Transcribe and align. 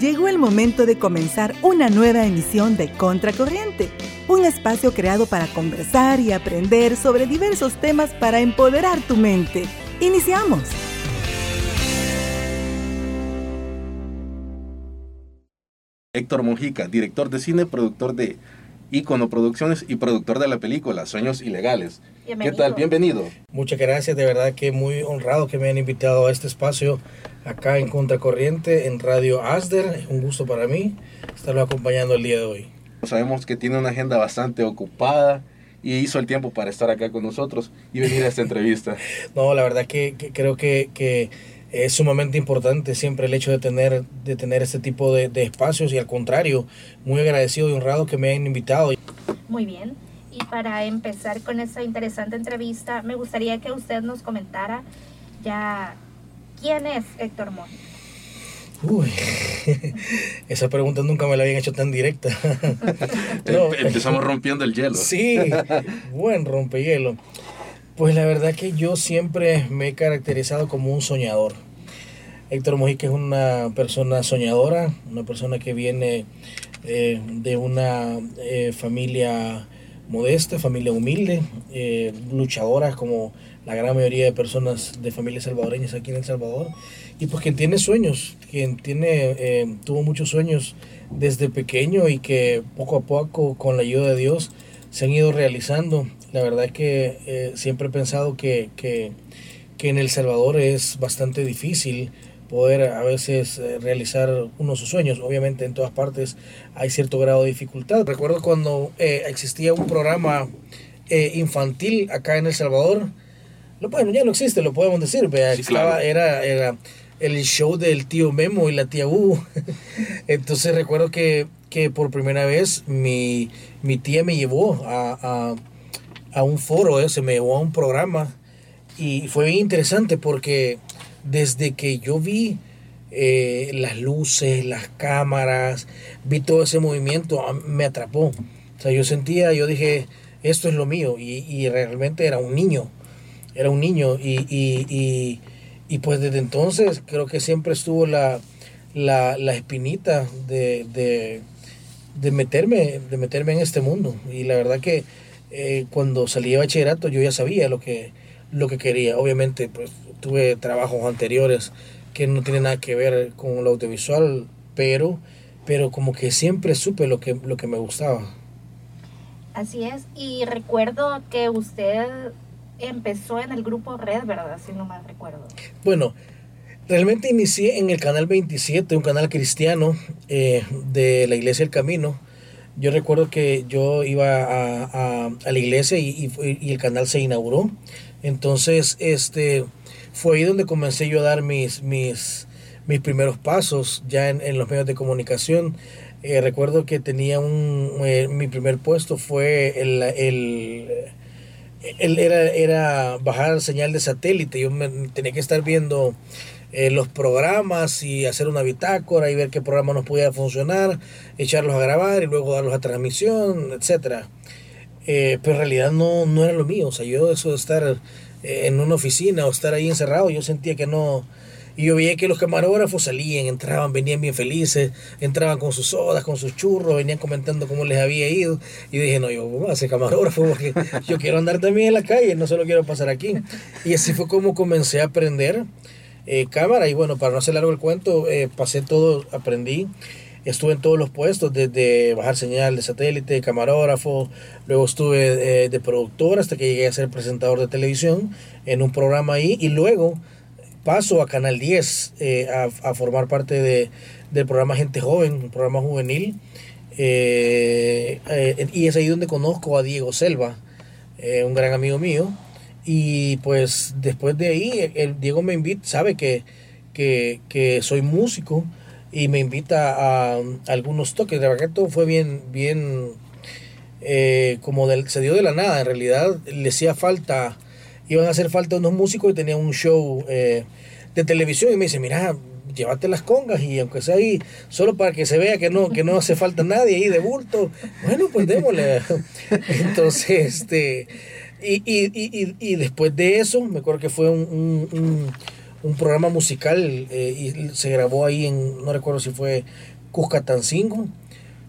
Llegó 0.00 0.28
el 0.28 0.36
momento 0.36 0.84
de 0.84 0.98
comenzar 0.98 1.54
una 1.62 1.88
nueva 1.88 2.26
emisión 2.26 2.76
de 2.76 2.92
Contracorriente, 2.92 3.88
un 4.28 4.44
espacio 4.44 4.92
creado 4.92 5.24
para 5.24 5.46
conversar 5.46 6.20
y 6.20 6.32
aprender 6.32 6.96
sobre 6.96 7.26
diversos 7.26 7.80
temas 7.80 8.12
para 8.12 8.40
empoderar 8.40 9.00
tu 9.00 9.16
mente. 9.16 9.64
Iniciamos. 10.00 10.60
Héctor 16.12 16.42
Mojica, 16.42 16.88
director 16.88 17.30
de 17.30 17.38
cine, 17.38 17.64
productor 17.64 18.14
de 18.14 18.36
Icono 18.90 19.30
Producciones 19.30 19.86
y 19.88 19.96
productor 19.96 20.40
de 20.40 20.48
la 20.48 20.58
película 20.58 21.06
Sueños 21.06 21.40
Ilegales. 21.40 22.02
¿Qué 22.26 22.50
tal? 22.50 22.74
Bienvenido. 22.74 23.22
Muchas 23.52 23.78
gracias, 23.78 24.16
de 24.16 24.24
verdad 24.24 24.52
que 24.52 24.72
muy 24.72 25.02
honrado 25.02 25.46
que 25.46 25.58
me 25.58 25.66
hayan 25.66 25.78
invitado 25.78 26.26
a 26.26 26.32
este 26.32 26.48
espacio 26.48 26.98
acá 27.44 27.78
en 27.78 27.88
Contracorriente 27.88 28.88
en 28.88 28.98
Radio 28.98 29.42
Asder. 29.42 29.84
Es 29.94 30.06
un 30.08 30.22
gusto 30.22 30.44
para 30.44 30.66
mí 30.66 30.96
estarlo 31.36 31.60
acompañando 31.60 32.14
el 32.14 32.24
día 32.24 32.38
de 32.38 32.44
hoy. 32.44 32.68
Sabemos 33.04 33.46
que 33.46 33.56
tiene 33.56 33.78
una 33.78 33.90
agenda 33.90 34.16
bastante 34.16 34.64
ocupada 34.64 35.44
y 35.84 35.98
hizo 35.98 36.18
el 36.18 36.26
tiempo 36.26 36.50
para 36.50 36.68
estar 36.68 36.90
acá 36.90 37.12
con 37.12 37.22
nosotros 37.22 37.70
y 37.92 38.00
venir 38.00 38.24
a 38.24 38.26
esta 38.26 38.42
entrevista. 38.42 38.96
no, 39.36 39.54
la 39.54 39.62
verdad 39.62 39.86
que, 39.86 40.16
creo 40.32 40.56
que, 40.56 40.90
que, 40.94 41.30
es 41.70 41.92
sumamente 41.92 42.38
importante 42.38 42.96
siempre 42.96 43.26
el 43.26 43.34
hecho 43.34 43.52
de 43.52 43.60
tener, 43.60 44.04
de 44.24 44.34
tener 44.34 44.62
este 44.62 44.80
tipo 44.80 45.14
de, 45.14 45.28
de 45.28 45.44
espacios 45.44 45.92
y 45.92 45.98
al 45.98 46.06
contrario, 46.06 46.66
muy 47.04 47.20
agradecido 47.20 47.68
y 47.68 47.72
honrado 47.72 48.06
que 48.06 48.16
me 48.18 48.30
hayan 48.30 48.46
invitado. 48.46 48.92
Muy 49.48 49.64
bien. 49.64 50.05
Y 50.38 50.44
para 50.44 50.84
empezar 50.84 51.40
con 51.40 51.60
esta 51.60 51.82
interesante 51.82 52.36
entrevista, 52.36 53.00
me 53.00 53.14
gustaría 53.14 53.58
que 53.58 53.72
usted 53.72 54.02
nos 54.02 54.22
comentara 54.22 54.82
ya 55.42 55.96
quién 56.60 56.86
es 56.86 57.04
Héctor 57.18 57.52
Mójica. 57.52 57.82
Uy, 58.82 59.10
esa 60.48 60.68
pregunta 60.68 61.02
nunca 61.02 61.26
me 61.26 61.38
la 61.38 61.44
habían 61.44 61.56
hecho 61.56 61.72
tan 61.72 61.90
directa. 61.90 62.28
Empezamos 63.78 64.22
rompiendo 64.22 64.64
el 64.64 64.74
hielo. 64.74 64.94
Sí, 64.94 65.38
buen 66.12 66.44
rompehielo. 66.44 67.16
Pues 67.96 68.14
la 68.14 68.26
verdad 68.26 68.54
que 68.54 68.72
yo 68.72 68.96
siempre 68.96 69.66
me 69.70 69.88
he 69.88 69.94
caracterizado 69.94 70.68
como 70.68 70.92
un 70.92 71.00
soñador. 71.00 71.54
Héctor 72.50 72.76
Mojica 72.76 73.06
es 73.06 73.12
una 73.12 73.72
persona 73.74 74.22
soñadora, 74.22 74.92
una 75.10 75.24
persona 75.24 75.58
que 75.58 75.72
viene 75.72 76.26
eh, 76.84 77.22
de 77.26 77.56
una 77.56 78.18
eh, 78.38 78.72
familia 78.76 79.66
modesta, 80.08 80.58
familia 80.58 80.92
humilde, 80.92 81.42
eh, 81.72 82.12
luchadora 82.32 82.94
como 82.94 83.32
la 83.64 83.74
gran 83.74 83.96
mayoría 83.96 84.24
de 84.24 84.32
personas 84.32 85.02
de 85.02 85.10
familias 85.10 85.44
salvadoreñas 85.44 85.94
aquí 85.94 86.10
en 86.10 86.18
El 86.18 86.24
Salvador. 86.24 86.68
Y 87.18 87.26
pues 87.26 87.42
quien 87.42 87.56
tiene 87.56 87.78
sueños, 87.78 88.36
quien 88.50 88.76
tiene, 88.76 89.76
tuvo 89.84 90.02
muchos 90.02 90.28
sueños 90.28 90.76
desde 91.10 91.48
pequeño 91.48 92.08
y 92.08 92.18
que 92.18 92.62
poco 92.76 92.96
a 92.96 93.00
poco 93.00 93.56
con 93.56 93.76
la 93.76 93.82
ayuda 93.82 94.08
de 94.08 94.16
Dios 94.16 94.52
se 94.90 95.06
han 95.06 95.12
ido 95.12 95.32
realizando 95.32 96.06
la 96.36 96.42
verdad 96.42 96.68
que 96.68 97.18
eh, 97.26 97.52
siempre 97.54 97.88
he 97.88 97.90
pensado 97.90 98.36
que, 98.36 98.68
que, 98.76 99.12
en 99.78 99.96
El 99.96 100.10
Salvador 100.10 100.60
es 100.60 100.98
bastante 100.98 101.44
difícil 101.44 102.10
poder 102.48 102.92
a 102.92 103.02
veces 103.02 103.58
eh, 103.58 103.78
realizar 103.80 104.30
uno 104.58 104.72
de 104.72 104.76
sus 104.78 104.88
sueños. 104.88 105.20
Obviamente 105.20 105.64
en 105.64 105.74
todas 105.74 105.90
partes 105.90 106.36
hay 106.74 106.90
cierto 106.90 107.18
grado 107.18 107.42
de 107.42 107.48
dificultad. 107.48 108.04
Recuerdo 108.06 108.42
cuando 108.42 108.92
eh, 108.98 109.22
existía 109.26 109.74
un 109.74 109.86
programa 109.86 110.48
infantil 111.08 112.10
acá 112.10 112.36
en 112.36 112.46
El 112.46 112.54
Salvador. 112.54 113.10
bueno, 113.80 114.10
ya 114.10 114.24
no 114.24 114.32
existe, 114.32 114.60
lo 114.60 114.72
podemos 114.72 114.98
decir. 114.98 115.28
era, 115.32 116.44
era 116.44 116.76
el 117.20 117.44
show 117.44 117.76
del 117.76 118.06
tío 118.06 118.32
Memo 118.32 118.68
y 118.68 118.74
la 118.74 118.86
tía 118.86 119.06
U. 119.06 119.38
Entonces 120.26 120.74
recuerdo 120.74 121.12
que, 121.12 121.46
que, 121.70 121.90
por 121.90 122.10
primera 122.10 122.44
vez 122.44 122.82
mi, 122.88 123.50
mi 123.82 123.98
tía 123.98 124.24
me 124.24 124.34
llevó 124.36 124.82
a 124.84 125.54
a 126.36 126.42
un 126.42 126.58
foro, 126.58 127.00
eh, 127.00 127.08
se 127.08 127.22
me 127.22 127.32
llevó 127.32 127.56
a 127.56 127.60
un 127.60 127.72
programa 127.72 128.28
y 128.98 129.26
fue 129.28 129.46
bien 129.46 129.56
interesante 129.56 130.18
porque 130.18 130.78
desde 131.30 131.72
que 131.72 131.98
yo 131.98 132.18
vi 132.18 132.58
eh, 133.10 133.70
las 133.74 133.98
luces, 133.98 134.64
las 134.64 134.88
cámaras, 134.96 135.86
vi 136.24 136.40
todo 136.40 136.62
ese 136.62 136.80
movimiento, 136.80 137.42
me 137.66 137.84
atrapó. 137.84 138.26
O 138.26 138.80
sea, 138.80 138.92
yo 138.92 139.04
sentía, 139.04 139.52
yo 139.52 139.66
dije, 139.66 140.06
esto 140.42 140.68
es 140.68 140.74
lo 140.74 140.86
mío 140.86 141.16
y, 141.18 141.68
realmente 141.68 142.26
era 142.26 142.38
un 142.38 142.54
niño, 142.54 142.90
era 143.54 143.70
un 143.70 143.80
niño 143.80 144.18
y, 144.18 144.46
y, 144.48 145.40
y, 145.88 145.98
pues 145.98 146.20
desde 146.20 146.38
entonces 146.38 147.02
creo 147.06 147.26
que 147.26 147.40
siempre 147.40 147.72
estuvo 147.72 148.06
la, 148.06 148.40
la, 148.94 149.38
la 149.38 149.54
espinita 149.54 150.26
de, 150.46 150.84
de, 150.92 151.40
de, 152.20 152.30
meterme, 152.30 153.00
de 153.10 153.16
meterme 153.16 153.52
en 153.54 153.60
este 153.60 153.80
mundo 153.80 154.14
y 154.30 154.44
la 154.44 154.56
verdad 154.56 154.80
que 154.80 155.04
eh, 155.50 155.86
cuando 155.90 156.28
salí 156.28 156.50
de 156.50 156.58
bachillerato 156.58 157.08
yo 157.08 157.22
ya 157.22 157.32
sabía 157.32 157.68
lo 157.68 157.80
que, 157.80 158.12
lo 158.52 158.68
que 158.68 158.78
quería. 158.78 159.16
Obviamente, 159.16 159.68
pues 159.68 159.90
tuve 160.20 160.56
trabajos 160.56 161.04
anteriores 161.04 161.72
que 162.14 162.26
no 162.26 162.42
tienen 162.42 162.64
nada 162.64 162.78
que 162.78 162.94
ver 162.94 163.32
con 163.36 163.62
lo 163.62 163.70
audiovisual, 163.70 164.46
pero, 164.74 165.18
pero 165.64 165.90
como 165.90 166.12
que 166.12 166.30
siempre 166.30 166.74
supe 166.74 167.06
lo 167.06 167.20
que, 167.20 167.34
lo 167.34 167.56
que 167.56 167.66
me 167.66 167.78
gustaba. 167.78 168.34
Así 169.54 169.84
es, 169.84 170.04
y 170.14 170.44
recuerdo 170.44 171.22
que 171.30 171.48
usted 171.48 172.32
empezó 172.78 173.40
en 173.40 173.52
el 173.52 173.62
grupo 173.62 173.96
Red, 173.96 174.24
¿verdad? 174.24 174.58
Si 174.64 174.72
no 174.72 174.84
mal 174.84 175.02
recuerdo. 175.06 175.46
Bueno, 175.84 176.14
realmente 176.88 177.30
inicié 177.30 177.78
en 177.78 177.90
el 177.90 178.00
canal 178.00 178.26
27, 178.26 178.96
un 178.96 179.02
canal 179.02 179.28
cristiano 179.28 179.96
eh, 180.28 180.64
de 180.92 181.26
la 181.26 181.36
Iglesia 181.36 181.64
del 181.64 181.70
Camino 181.70 182.18
yo 182.78 182.90
recuerdo 182.90 183.30
que 183.30 183.64
yo 183.68 184.04
iba 184.04 184.44
a, 184.44 185.30
la 185.30 185.58
iglesia 185.58 185.98
y, 185.98 186.30
el 186.60 186.78
canal 186.78 187.06
se 187.06 187.20
inauguró. 187.20 187.70
Entonces, 188.22 188.96
este, 188.98 189.64
fue 190.16 190.38
ahí 190.38 190.44
donde 190.44 190.64
comencé 190.64 191.10
yo 191.10 191.20
a 191.20 191.22
dar 191.22 191.42
mis, 191.42 191.82
mis, 191.82 192.48
mis 192.86 193.00
primeros 193.00 193.36
pasos 193.36 194.02
ya 194.08 194.30
en, 194.30 194.56
los 194.56 194.70
medios 194.70 194.86
de 194.86 194.94
comunicación. 194.94 195.76
Eh, 196.22 196.40
recuerdo 196.40 196.86
que 196.86 197.00
tenía 197.00 197.38
un, 197.38 197.92
eh, 198.02 198.26
mi 198.26 198.48
primer 198.48 198.78
puesto 198.78 199.18
fue 199.18 199.78
el, 199.78 200.02
el, 200.02 202.18
era, 202.18 202.44
era 202.44 203.18
bajar 203.18 203.60
señal 203.60 203.92
de 203.92 204.00
satélite. 204.00 204.58
Yo 204.58 204.70
tenía 205.12 205.32
que 205.32 205.40
estar 205.40 205.60
viendo 205.60 206.14
eh, 206.72 206.90
los 206.90 207.08
programas 207.08 208.02
y 208.02 208.24
hacer 208.24 208.48
una 208.48 208.62
bitácora 208.62 209.30
y 209.30 209.34
ver 209.34 209.50
qué 209.50 209.60
programa 209.60 209.92
nos 209.92 210.06
podía 210.06 210.32
funcionar, 210.32 210.98
echarlos 211.36 211.74
a 211.74 211.78
grabar 211.78 212.22
y 212.22 212.26
luego 212.26 212.54
darlos 212.54 212.72
a 212.72 212.80
transmisión, 212.80 213.72
etc. 213.72 214.24
Eh, 215.06 215.38
pero 215.42 215.56
en 215.56 215.58
realidad 215.58 215.92
no, 215.92 216.24
no 216.24 216.42
era 216.42 216.54
lo 216.54 216.64
mío. 216.64 216.88
O 216.88 216.92
sea, 216.92 217.04
yo 217.04 217.30
eso 217.30 217.50
de 217.50 217.56
estar 217.56 218.00
en 218.46 218.80
una 218.80 218.94
oficina 218.94 219.46
o 219.46 219.50
estar 219.50 219.74
ahí 219.74 219.88
encerrado, 219.88 220.30
yo 220.30 220.42
sentía 220.42 220.74
que 220.74 220.86
no... 220.86 221.26
Y 221.78 221.84
yo 221.84 221.94
veía 221.94 222.16
que 222.16 222.26
los 222.26 222.38
camarógrafos 222.38 223.04
salían, 223.04 223.44
entraban, 223.44 223.92
venían 223.92 224.18
bien 224.22 224.32
felices, 224.32 224.92
entraban 225.20 225.58
con 225.58 225.72
sus 225.72 225.88
sodas, 225.88 226.24
con 226.24 226.38
sus 226.38 226.56
churros, 226.56 226.96
venían 226.96 227.18
comentando 227.18 227.68
cómo 227.68 227.84
les 227.84 227.98
había 227.98 228.30
ido. 228.30 228.58
Y 228.90 228.96
dije, 228.96 229.20
no, 229.20 229.30
yo 229.30 229.46
voy 229.46 229.70
a 229.70 229.76
ser 229.76 229.90
camarógrafo 229.90 230.42
porque 230.48 230.72
yo 231.06 231.18
quiero 231.18 231.36
andar 231.36 231.60
también 231.60 231.88
en 231.88 231.92
la 231.92 232.02
calle, 232.02 232.34
no 232.34 232.46
solo 232.46 232.64
quiero 232.64 232.84
pasar 232.84 233.10
aquí. 233.10 233.34
Y 233.84 233.92
así 233.92 234.14
fue 234.14 234.26
como 234.26 234.54
comencé 234.54 235.02
a 235.02 235.04
aprender 235.04 235.64
eh, 236.24 236.46
cámara. 236.48 236.88
Y 236.88 236.94
bueno, 236.94 237.18
para 237.18 237.32
no 237.32 237.38
hacer 237.38 237.52
largo 237.52 237.70
el 237.70 237.78
cuento, 237.78 238.26
eh, 238.26 238.48
pasé 238.56 238.80
todo, 238.80 239.26
aprendí. 239.30 239.86
Estuve 240.46 240.72
en 240.72 240.80
todos 240.80 240.98
los 240.98 241.10
puestos, 241.10 241.52
desde 241.52 242.14
bajar 242.14 242.36
señal 242.36 242.76
de 242.76 242.82
satélite, 242.82 243.40
camarógrafo, 243.40 244.30
luego 244.66 244.84
estuve 244.84 245.64
eh, 245.64 245.68
de 245.68 245.80
productor 245.80 246.38
hasta 246.38 246.56
que 246.56 246.68
llegué 246.68 246.86
a 246.86 246.92
ser 246.92 247.10
presentador 247.10 247.58
de 247.58 247.68
televisión 247.68 248.30
en 248.64 248.80
un 248.80 248.92
programa 248.92 249.34
ahí 249.34 249.58
y 249.60 249.68
luego 249.68 250.18
paso 250.84 251.20
a 251.20 251.26
Canal 251.26 251.58
10 251.58 252.14
a, 252.82 252.94
formar 252.94 253.26
parte 253.26 253.60
de, 253.60 253.90
del 254.30 254.46
programa 254.46 254.76
Gente 254.76 255.00
Joven, 255.00 255.32
un 255.34 255.50
programa 255.50 255.80
juvenil. 255.80 256.36
y 256.96 258.86
es 258.86 258.96
ahí 258.96 259.08
donde 259.08 259.26
conozco 259.26 259.76
a 259.76 259.82
Diego 259.82 260.12
Selva, 260.12 260.56
un 261.44 261.54
gran 261.54 261.72
amigo 261.74 261.98
mío. 261.98 262.32
Y 262.88 263.38
pues 263.38 263.96
después 264.00 264.38
de 264.38 264.46
ahí, 264.46 264.92
el 264.94 265.18
Diego 265.18 265.42
me 265.42 265.54
invita, 265.54 265.84
sabe 265.84 266.14
que, 266.14 266.44
que, 266.94 267.80
soy 267.82 268.00
músico 268.00 268.64
y 269.16 269.28
me 269.28 269.38
invita 269.38 269.94
a, 269.96 270.42
algunos 270.66 271.14
toques. 271.14 271.40
De 271.40 271.48
verdad 271.48 271.70
todo 271.72 271.88
fue 271.88 272.04
bien, 272.04 272.42
bien, 272.52 273.12
eh, 274.02 274.58
como 274.60 274.86
del, 274.86 275.08
se 275.08 275.22
dio 275.22 275.32
de 275.32 275.40
la 275.40 275.52
nada. 275.52 275.80
En 275.80 275.86
realidad 275.86 276.38
le 276.44 276.68
hacía 276.68 276.94
falta, 276.94 277.56
iban 278.10 278.26
a 278.26 278.30
hacer 278.30 278.50
falta 278.50 278.76
unos 278.76 278.92
músicos 278.92 279.30
y 279.30 279.34
tenía 279.34 279.56
un 279.56 279.72
show 279.72 280.22
eh, 280.28 280.64
de 281.14 281.24
televisión 281.24 281.72
y 281.72 281.78
me 281.78 281.86
dice, 281.86 281.98
mira, 281.98 282.36
llévate 282.74 283.08
las 283.08 283.22
congas 283.22 283.62
y 283.62 283.80
aunque 283.80 284.02
sea 284.02 284.16
ahí, 284.16 284.38
solo 284.68 284.98
para 284.98 285.12
que 285.12 285.24
se 285.24 285.38
vea 285.38 285.56
que 285.56 285.70
no, 285.70 285.88
que 285.88 286.04
no 286.04 286.18
hace 286.18 286.36
falta 286.36 286.62
nadie 286.62 286.96
ahí 286.96 287.08
de 287.08 287.20
bulto, 287.20 287.70
bueno, 288.04 288.26
pues 288.30 288.46
démosle. 288.46 289.00
Entonces, 289.68 290.60
este 290.60 291.08
y, 291.62 291.76
y, 291.86 292.10
y, 292.12 292.54
y, 292.60 292.76
después 292.76 293.16
de 293.16 293.38
eso, 293.38 293.62
me 293.62 293.78
acuerdo 293.78 293.98
que 293.98 294.10
fue 294.10 294.28
un 294.28 295.32
programa 295.94 296.28
musical 296.28 297.06
eh, 297.10 297.34
y 297.36 297.68
se 297.74 297.90
grabó 297.90 298.26
ahí 298.26 298.46
en, 298.46 298.84
no 298.84 298.92
recuerdo 298.92 299.20
si 299.20 299.30
fue 299.30 299.64
Cuscatancingo. 300.12 301.06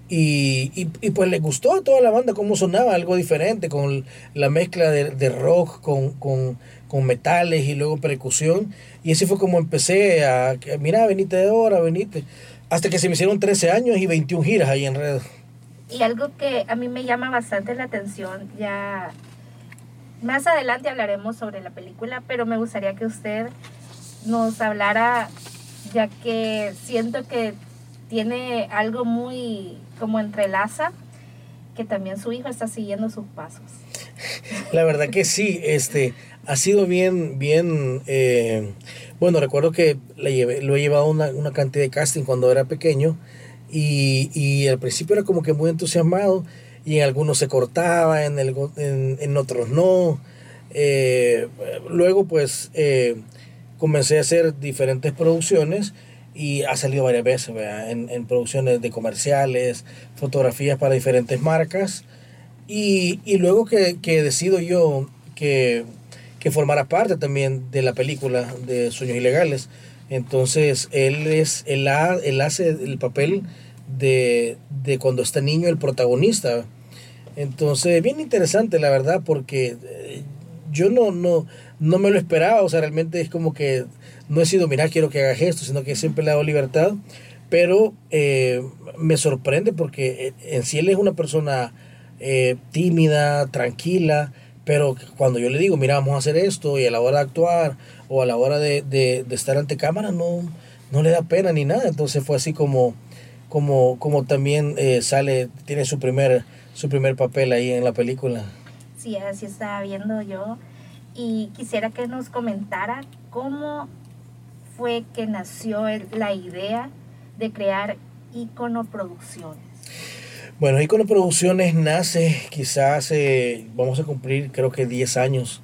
Y, 0.10 0.72
y, 0.74 1.10
pues 1.10 1.30
le 1.30 1.40
gustó 1.40 1.74
a 1.74 1.84
toda 1.84 2.00
la 2.00 2.12
banda 2.12 2.34
cómo 2.34 2.56
sonaba, 2.56 2.96
algo 2.96 3.18
diferente, 3.18 3.68
con 3.68 4.06
la 4.34 4.50
mezcla 4.50 4.90
de, 4.90 5.10
de 5.10 5.28
rock, 5.28 5.82
con, 5.82 6.12
con, 6.14 6.58
con, 6.88 7.04
metales 7.04 7.66
y 7.66 7.76
luego 7.76 7.98
percusión. 7.98 8.74
Y 9.04 9.12
así 9.12 9.26
fue 9.26 9.38
como 9.38 9.58
empecé 9.58 10.26
a, 10.26 10.58
mira, 10.80 11.06
venite 11.08 11.36
de 11.36 11.50
ahora, 11.50 11.82
venite. 11.82 12.24
Hasta 12.70 12.90
que 12.90 13.00
se 13.00 13.10
me 13.10 13.16
hicieron 13.16 13.42
13 13.42 13.72
años 13.72 13.98
y 13.98 14.08
21 14.08 14.46
giras 14.46 14.70
ahí 14.70 14.86
en 14.86 14.96
red. 14.96 15.22
Y 15.90 16.02
algo 16.02 16.30
que 16.38 16.64
a 16.70 16.76
mí 16.78 16.88
me 16.88 17.04
llama 17.04 17.30
bastante 17.30 17.76
la 17.76 17.84
atención, 17.84 18.50
ya 18.58 19.12
más 20.22 20.48
adelante 20.48 20.90
hablaremos 20.90 21.36
sobre 21.38 21.62
la 21.62 21.70
película, 21.70 22.24
pero 22.28 22.46
me 22.46 22.58
gustaría 22.58 22.96
que 22.96 23.06
usted 23.06 23.48
nos 24.26 24.60
hablara, 24.62 25.30
ya 25.94 26.08
que 26.08 26.74
siento 26.84 27.28
que 27.28 27.54
tiene 28.10 28.68
algo 28.72 29.06
muy 29.06 29.78
como 30.00 30.20
entrelaza, 30.20 30.92
que 31.76 31.86
también 31.86 32.18
su 32.20 32.32
hijo 32.32 32.48
está 32.48 32.68
siguiendo 32.68 33.10
sus 33.10 33.26
pasos. 33.36 33.62
La 34.72 34.84
verdad 34.84 35.10
que 35.10 35.26
sí, 35.26 35.60
este, 35.64 36.14
ha 36.46 36.56
sido 36.56 36.88
bien, 36.88 37.38
bien, 37.40 38.02
eh, 38.08 38.74
bueno, 39.20 39.40
recuerdo 39.40 39.72
que 39.72 39.98
le 40.16 40.62
lo 40.62 40.76
he 40.76 40.82
llevado 40.82 41.06
una, 41.06 41.30
una 41.30 41.52
cantidad 41.52 41.84
de 41.84 41.90
casting 41.90 42.24
cuando 42.24 42.52
era 42.52 42.66
pequeño 42.66 43.18
y, 43.70 44.32
y 44.34 44.68
al 44.68 44.80
principio 44.80 45.16
era 45.16 45.24
como 45.24 45.44
que 45.44 45.54
muy 45.54 45.70
entusiasmado 45.70 46.46
y 46.86 46.98
en 46.98 47.04
algunos 47.04 47.38
se 47.38 47.48
cortaba, 47.48 48.26
en, 48.26 48.40
el, 48.40 48.56
en, 48.78 49.18
en 49.20 49.38
otros 49.38 49.70
no. 49.70 50.20
Eh, 50.72 51.48
luego 51.90 52.26
pues 52.26 52.72
eh, 52.74 53.18
comencé 53.78 54.18
a 54.18 54.22
hacer 54.22 54.60
diferentes 54.60 55.12
producciones 55.14 55.94
y 56.34 56.64
ha 56.64 56.76
salido 56.78 57.04
varias 57.04 57.24
veces 57.24 57.56
en, 57.90 58.10
en, 58.10 58.26
producciones 58.26 58.80
de 58.82 58.92
comerciales, 58.92 59.86
fotografías 60.16 60.78
para 60.78 60.94
diferentes 60.94 61.42
marcas. 61.42 62.04
Y, 62.68 63.20
y 63.26 63.38
luego 63.38 63.66
que, 63.66 63.98
que, 64.02 64.22
decido 64.22 64.60
yo 64.60 65.10
que, 65.34 65.86
que 66.40 66.52
formara 66.52 66.86
parte 66.86 67.18
también 67.18 67.72
de 67.72 67.82
la 67.82 67.94
película 67.94 68.54
de 68.68 68.92
Sueños 68.92 69.18
Ilegales, 69.18 69.70
entonces 70.10 70.90
él, 70.92 71.28
es, 71.28 71.64
él, 71.66 71.88
él 71.88 72.42
hace 72.42 72.70
el 72.70 72.98
papel 72.98 73.44
de, 73.98 74.58
de 74.84 75.00
cuando 75.00 75.22
está 75.22 75.42
niño 75.42 75.68
el 75.68 75.78
protagonista. 75.78 76.66
Entonces, 77.36 78.02
bien 78.02 78.20
interesante, 78.20 78.80
la 78.80 78.90
verdad, 78.90 79.22
porque 79.26 79.78
eh, 79.84 80.22
yo 80.72 80.90
no, 80.90 81.12
no, 81.12 81.46
no 81.80 82.00
me 82.00 82.10
lo 82.10 82.18
esperaba, 82.18 82.62
o 82.62 82.70
sea, 82.70 82.82
realmente 82.82 83.22
es 83.22 83.30
como 83.30 83.54
que 83.54 83.86
no 84.30 84.42
he 84.42 84.46
sido, 84.46 84.68
mira, 84.68 84.90
quiero 84.90 85.10
que 85.10 85.24
haga 85.24 85.32
esto, 85.34 85.64
sino 85.64 85.84
que 85.84 85.96
siempre 85.96 86.24
le 86.24 86.32
he 86.32 86.34
dado 86.34 86.44
libertad, 86.44 86.94
pero 87.50 87.94
eh, 88.10 88.62
me 88.98 89.18
sorprende 89.18 89.74
porque 89.74 90.34
en 90.44 90.64
sí 90.64 90.80
él 90.80 90.90
es 90.90 90.98
una 90.98 91.14
persona 91.14 91.74
eh, 92.20 92.56
tímida, 92.72 93.48
tranquila, 93.48 94.34
pero 94.66 94.96
cuando 95.16 95.40
yo 95.40 95.50
le 95.50 95.60
digo, 95.60 95.78
mira, 95.78 95.96
vamos 95.96 96.16
a 96.16 96.18
hacer 96.18 96.36
esto, 96.36 96.78
y 96.78 96.86
a 96.86 96.92
la 96.92 97.00
hora 97.00 97.20
de 97.20 97.24
actuar, 97.26 97.78
o 98.10 98.22
a 98.22 98.26
la 98.26 98.36
hora 98.36 98.60
de, 98.60 98.82
de, 98.82 99.26
estar 99.30 99.58
ante 99.58 99.78
cámara, 99.78 100.12
no, 100.12 100.42
no 100.92 101.04
le 101.04 101.12
da 101.12 101.22
pena 101.22 101.54
ni 101.54 101.64
nada, 101.64 101.88
entonces 101.88 102.24
fue 102.24 102.36
así 102.36 102.54
como, 102.54 102.96
como, 103.48 103.98
como 104.00 104.26
también 104.26 104.76
sale, 105.02 105.50
tiene 105.66 105.86
su 105.86 106.00
primer 106.00 106.44
su 106.78 106.90
primer 106.90 107.16
papel 107.16 107.52
ahí 107.54 107.72
en 107.72 107.84
la 107.84 107.92
película. 107.92 108.44
Sí, 109.00 109.18
así 109.18 109.48
estaba 109.48 109.82
viendo 109.82 110.22
yo. 110.22 110.60
Y 111.20 111.48
quisiera 111.58 111.90
que 111.90 112.08
nos 112.08 112.30
comentara 112.30 113.02
cómo 113.32 113.90
fue 114.78 115.04
que 115.16 115.26
nació 115.26 115.86
la 116.12 116.34
idea 116.34 116.92
de 117.40 117.52
crear 117.52 117.98
Icono 118.36 118.86
Producciones. 118.86 119.58
Bueno, 120.60 120.80
Icono 120.80 121.06
Producciones 121.06 121.74
nace 121.74 122.40
quizás, 122.52 123.12
vamos 123.76 124.00
a 124.00 124.04
cumplir 124.04 124.52
creo 124.52 124.72
que 124.72 124.86
10 124.86 125.18
años 125.18 125.64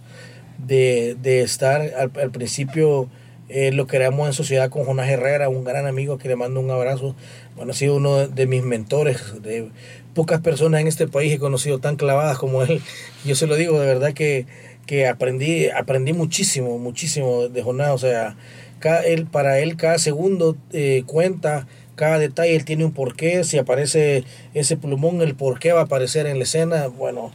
de, 0.57 1.15
de 1.21 1.41
estar 1.41 1.81
al, 1.81 2.11
al 2.19 2.31
principio. 2.31 3.07
Eh, 3.49 3.71
lo 3.71 3.85
creamos 3.85 4.25
en 4.25 4.33
sociedad 4.33 4.69
con 4.71 4.85
Jonás 4.85 5.09
Herrera, 5.09 5.49
un 5.49 5.63
gran 5.63 5.85
amigo 5.85 6.17
que 6.17 6.27
le 6.27 6.35
mando 6.35 6.59
un 6.59 6.71
abrazo. 6.71 7.15
Bueno, 7.55 7.73
ha 7.73 7.75
sido 7.75 7.97
uno 7.97 8.17
de, 8.17 8.27
de 8.27 8.47
mis 8.47 8.63
mentores, 8.63 9.43
de 9.43 9.69
pocas 10.15 10.41
personas 10.41 10.81
en 10.81 10.87
este 10.87 11.07
país 11.07 11.33
he 11.33 11.39
conocido 11.39 11.77
tan 11.79 11.95
clavadas 11.95 12.39
como 12.39 12.63
él. 12.63 12.81
Yo 13.25 13.35
se 13.35 13.45
lo 13.45 13.55
digo, 13.55 13.79
de 13.79 13.85
verdad 13.85 14.13
que, 14.13 14.47
que 14.85 15.07
aprendí, 15.07 15.69
aprendí 15.69 16.13
muchísimo, 16.13 16.77
muchísimo 16.77 17.47
de 17.49 17.61
Jonás. 17.61 17.91
O 17.91 17.97
sea, 17.97 18.35
cada, 18.79 19.01
él, 19.01 19.25
para 19.25 19.59
él 19.59 19.77
cada 19.77 19.97
segundo 19.97 20.57
eh, 20.71 21.03
cuenta, 21.05 21.67
cada 21.95 22.19
detalle, 22.19 22.55
él 22.55 22.65
tiene 22.65 22.85
un 22.85 22.91
porqué. 22.91 23.43
Si 23.43 23.57
aparece 23.57 24.23
ese 24.53 24.77
plumón, 24.77 25.21
el 25.21 25.35
porqué 25.35 25.71
va 25.71 25.81
a 25.81 25.83
aparecer 25.83 26.25
en 26.27 26.37
la 26.37 26.43
escena. 26.43 26.87
Bueno, 26.87 27.31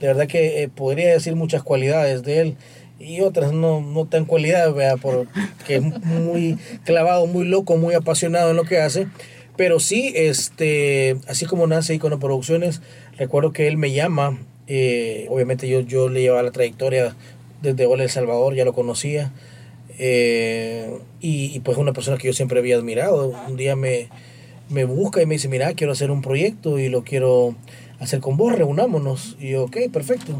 de 0.00 0.06
verdad 0.06 0.26
que 0.26 0.62
eh, 0.62 0.68
podría 0.68 1.12
decir 1.12 1.36
muchas 1.36 1.62
cualidades 1.62 2.22
de 2.22 2.40
él 2.40 2.56
y 2.98 3.20
otras 3.20 3.52
no, 3.52 3.80
no 3.80 4.06
tan 4.06 4.24
cualidades, 4.24 5.00
porque 5.00 5.76
es 5.76 5.82
muy 5.82 6.58
clavado, 6.84 7.26
muy 7.26 7.46
loco, 7.46 7.76
muy 7.76 7.94
apasionado 7.94 8.50
en 8.50 8.56
lo 8.56 8.64
que 8.64 8.78
hace. 8.78 9.08
Pero 9.56 9.78
sí, 9.78 10.12
este, 10.16 11.16
así 11.28 11.46
como 11.46 11.66
nace 11.66 11.94
Icono 11.94 12.18
Producciones, 12.18 12.82
recuerdo 13.16 13.52
que 13.52 13.68
él 13.68 13.76
me 13.76 13.92
llama, 13.92 14.38
eh, 14.66 15.26
obviamente 15.30 15.68
yo, 15.68 15.80
yo 15.80 16.08
le 16.08 16.22
llevaba 16.22 16.42
la 16.42 16.50
trayectoria 16.50 17.14
desde 17.62 17.86
Hola 17.86 18.04
El 18.04 18.10
Salvador, 18.10 18.54
ya 18.54 18.64
lo 18.64 18.72
conocía, 18.72 19.32
eh, 19.98 20.98
y, 21.20 21.60
pues 21.60 21.78
una 21.78 21.92
persona 21.92 22.18
que 22.18 22.26
yo 22.26 22.32
siempre 22.32 22.58
había 22.58 22.76
admirado, 22.76 23.34
un 23.48 23.56
día 23.56 23.76
me, 23.76 24.08
me 24.68 24.84
busca 24.84 25.22
y 25.22 25.26
me 25.26 25.34
dice, 25.34 25.48
mira, 25.48 25.72
quiero 25.74 25.92
hacer 25.92 26.10
un 26.10 26.22
proyecto 26.22 26.78
y 26.78 26.88
lo 26.88 27.04
quiero 27.04 27.54
hacer 28.00 28.20
con 28.20 28.36
vos, 28.36 28.54
reunámonos, 28.54 29.36
y 29.40 29.50
yo, 29.50 29.64
ok, 29.64 29.76
perfecto. 29.92 30.32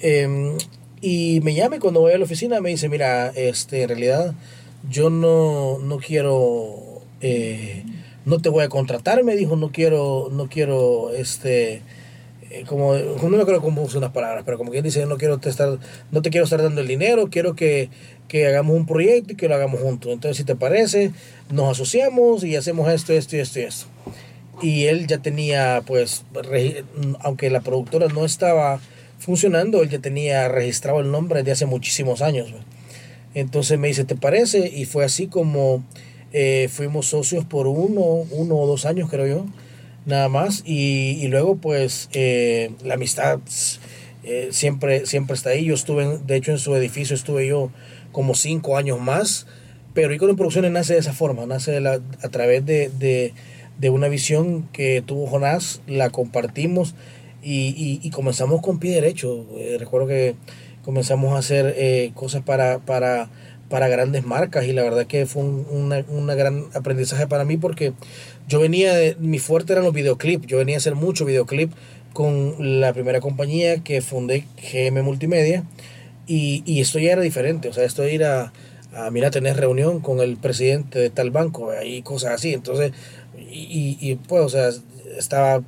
Eh, 0.00 0.56
y 1.00 1.40
me 1.42 1.54
llama 1.54 1.78
cuando 1.78 2.00
voy 2.00 2.12
a 2.12 2.18
la 2.18 2.24
oficina 2.24 2.60
me 2.60 2.70
dice, 2.70 2.88
mira, 2.88 3.28
este, 3.28 3.82
en 3.82 3.88
realidad 3.88 4.34
yo 4.90 5.10
no, 5.10 5.78
no 5.78 5.98
quiero... 5.98 7.02
Eh, 7.20 7.84
no 8.26 8.40
te 8.40 8.48
voy 8.48 8.64
a 8.64 8.68
contratar, 8.68 9.22
me 9.22 9.36
dijo, 9.36 9.54
no 9.54 9.70
quiero, 9.70 10.28
no 10.32 10.48
quiero, 10.48 11.12
este, 11.12 11.80
eh, 12.50 12.64
como, 12.66 12.94
no 12.94 13.28
me 13.28 13.40
acuerdo 13.40 13.60
cómo 13.60 13.82
usan 13.82 14.02
las 14.02 14.12
palabras, 14.12 14.44
pero 14.44 14.58
como 14.58 14.70
quien 14.70 14.84
dice, 14.84 15.04
no 15.06 15.16
quiero 15.16 15.38
te 15.38 15.48
estar, 15.48 15.78
no 16.10 16.22
te 16.22 16.30
quiero 16.30 16.44
estar 16.44 16.62
dando 16.62 16.80
el 16.80 16.86
dinero, 16.86 17.28
quiero 17.30 17.54
que, 17.54 17.90
que 18.28 18.46
hagamos 18.46 18.76
un 18.76 18.86
proyecto 18.86 19.32
y 19.32 19.36
que 19.36 19.48
lo 19.48 19.54
hagamos 19.54 19.80
juntos. 19.80 20.12
Entonces, 20.12 20.36
si 20.36 20.44
te 20.44 20.54
parece, 20.54 21.12
nos 21.50 21.72
asociamos 21.72 22.44
y 22.44 22.56
hacemos 22.56 22.92
esto, 22.92 23.12
esto 23.12 23.36
y 23.36 23.40
esto 23.40 23.60
y 23.60 23.62
esto. 23.62 23.86
Y 24.62 24.84
él 24.84 25.06
ya 25.06 25.18
tenía, 25.18 25.82
pues, 25.86 26.24
aunque 27.20 27.50
la 27.50 27.60
productora 27.60 28.08
no 28.08 28.24
estaba 28.24 28.80
funcionando, 29.18 29.82
él 29.82 29.90
ya 29.90 29.98
tenía 29.98 30.48
registrado 30.48 31.00
el 31.00 31.10
nombre 31.10 31.42
de 31.42 31.52
hace 31.52 31.66
muchísimos 31.66 32.22
años. 32.22 32.52
Entonces 33.34 33.78
me 33.78 33.88
dice, 33.88 34.04
¿te 34.04 34.16
parece? 34.16 34.68
Y 34.68 34.86
fue 34.86 35.04
así 35.04 35.26
como 35.26 35.84
eh, 36.32 36.68
fuimos 36.70 37.06
socios 37.06 37.44
por 37.44 37.66
uno, 37.66 38.02
uno 38.30 38.56
o 38.56 38.66
dos 38.66 38.86
años, 38.86 39.10
creo 39.10 39.26
yo, 39.26 39.46
nada 40.06 40.28
más. 40.28 40.62
Y, 40.64 41.18
y 41.20 41.28
luego, 41.28 41.56
pues, 41.56 42.08
eh, 42.12 42.70
la 42.82 42.94
amistad 42.94 43.40
eh, 44.24 44.48
siempre, 44.52 45.04
siempre 45.04 45.34
está 45.34 45.50
ahí. 45.50 45.64
Yo 45.66 45.74
estuve, 45.74 46.18
de 46.26 46.36
hecho, 46.36 46.52
en 46.52 46.58
su 46.58 46.74
edificio 46.74 47.14
estuve 47.14 47.46
yo 47.46 47.70
como 48.12 48.34
cinco 48.34 48.78
años 48.78 48.98
más. 49.00 49.46
Pero 49.92 50.14
Icono 50.14 50.36
Producciones 50.36 50.70
nace 50.70 50.94
de 50.94 51.00
esa 51.00 51.12
forma, 51.12 51.46
nace 51.46 51.72
de 51.72 51.80
la, 51.80 52.00
a 52.22 52.28
través 52.28 52.64
de, 52.64 52.90
de, 52.90 53.32
de, 53.78 53.90
una 53.90 54.08
visión 54.08 54.68
que 54.72 55.02
tuvo 55.04 55.26
Jonás, 55.26 55.80
la 55.86 56.10
compartimos 56.10 56.94
y, 57.42 58.00
y, 58.02 58.10
comenzamos 58.10 58.60
con 58.60 58.78
pie 58.78 58.94
derecho. 58.94 59.46
recuerdo 59.78 60.06
que 60.06 60.34
comenzamos 60.84 61.32
a 61.34 61.38
hacer 61.38 62.12
cosas 62.12 62.42
para, 62.42 62.80
para 62.80 63.30
para 63.68 63.88
grandes 63.88 64.24
marcas 64.24 64.64
y 64.66 64.72
la 64.72 64.82
verdad 64.82 65.06
que 65.06 65.26
fue 65.26 65.42
un 65.42 65.66
una, 65.70 66.04
una, 66.08 66.34
gran 66.34 66.66
aprendizaje 66.74 67.26
para 67.26 67.44
mí 67.44 67.56
porque 67.56 67.92
yo 68.48 68.60
venía 68.60 68.94
de, 68.94 69.16
mi 69.18 69.38
fuerte 69.38 69.72
eran 69.72 69.84
los 69.84 69.94
videoclips, 69.94 70.46
yo 70.46 70.58
venía 70.58 70.76
a 70.76 70.78
hacer 70.78 70.94
mucho 70.94 71.24
videoclip 71.24 71.72
con 72.12 72.80
la 72.80 72.92
primera 72.92 73.20
compañía 73.20 73.82
que 73.82 74.00
fundé 74.00 74.46
GM 74.72 75.02
Multimedia 75.02 75.64
y, 76.26 76.62
y 76.64 76.80
esto 76.80 76.98
ya 76.98 77.12
era 77.12 77.22
diferente, 77.22 77.68
o 77.68 77.72
sea, 77.72 77.84
esto 77.84 78.02
era 78.04 78.52
a, 78.94 79.06
a 79.06 79.10
mira, 79.10 79.30
tener 79.30 79.56
reunión 79.56 80.00
con 80.00 80.20
el 80.20 80.36
presidente 80.36 80.98
de 80.98 81.10
tal 81.10 81.30
banco 81.30 81.70
y 81.84 82.02
cosas 82.02 82.32
así, 82.32 82.54
entonces, 82.54 82.92
y, 83.36 83.98
y 84.00 84.14
pues, 84.14 84.42
o 84.42 84.48
sea, 84.48 84.70
estaba 85.18 85.62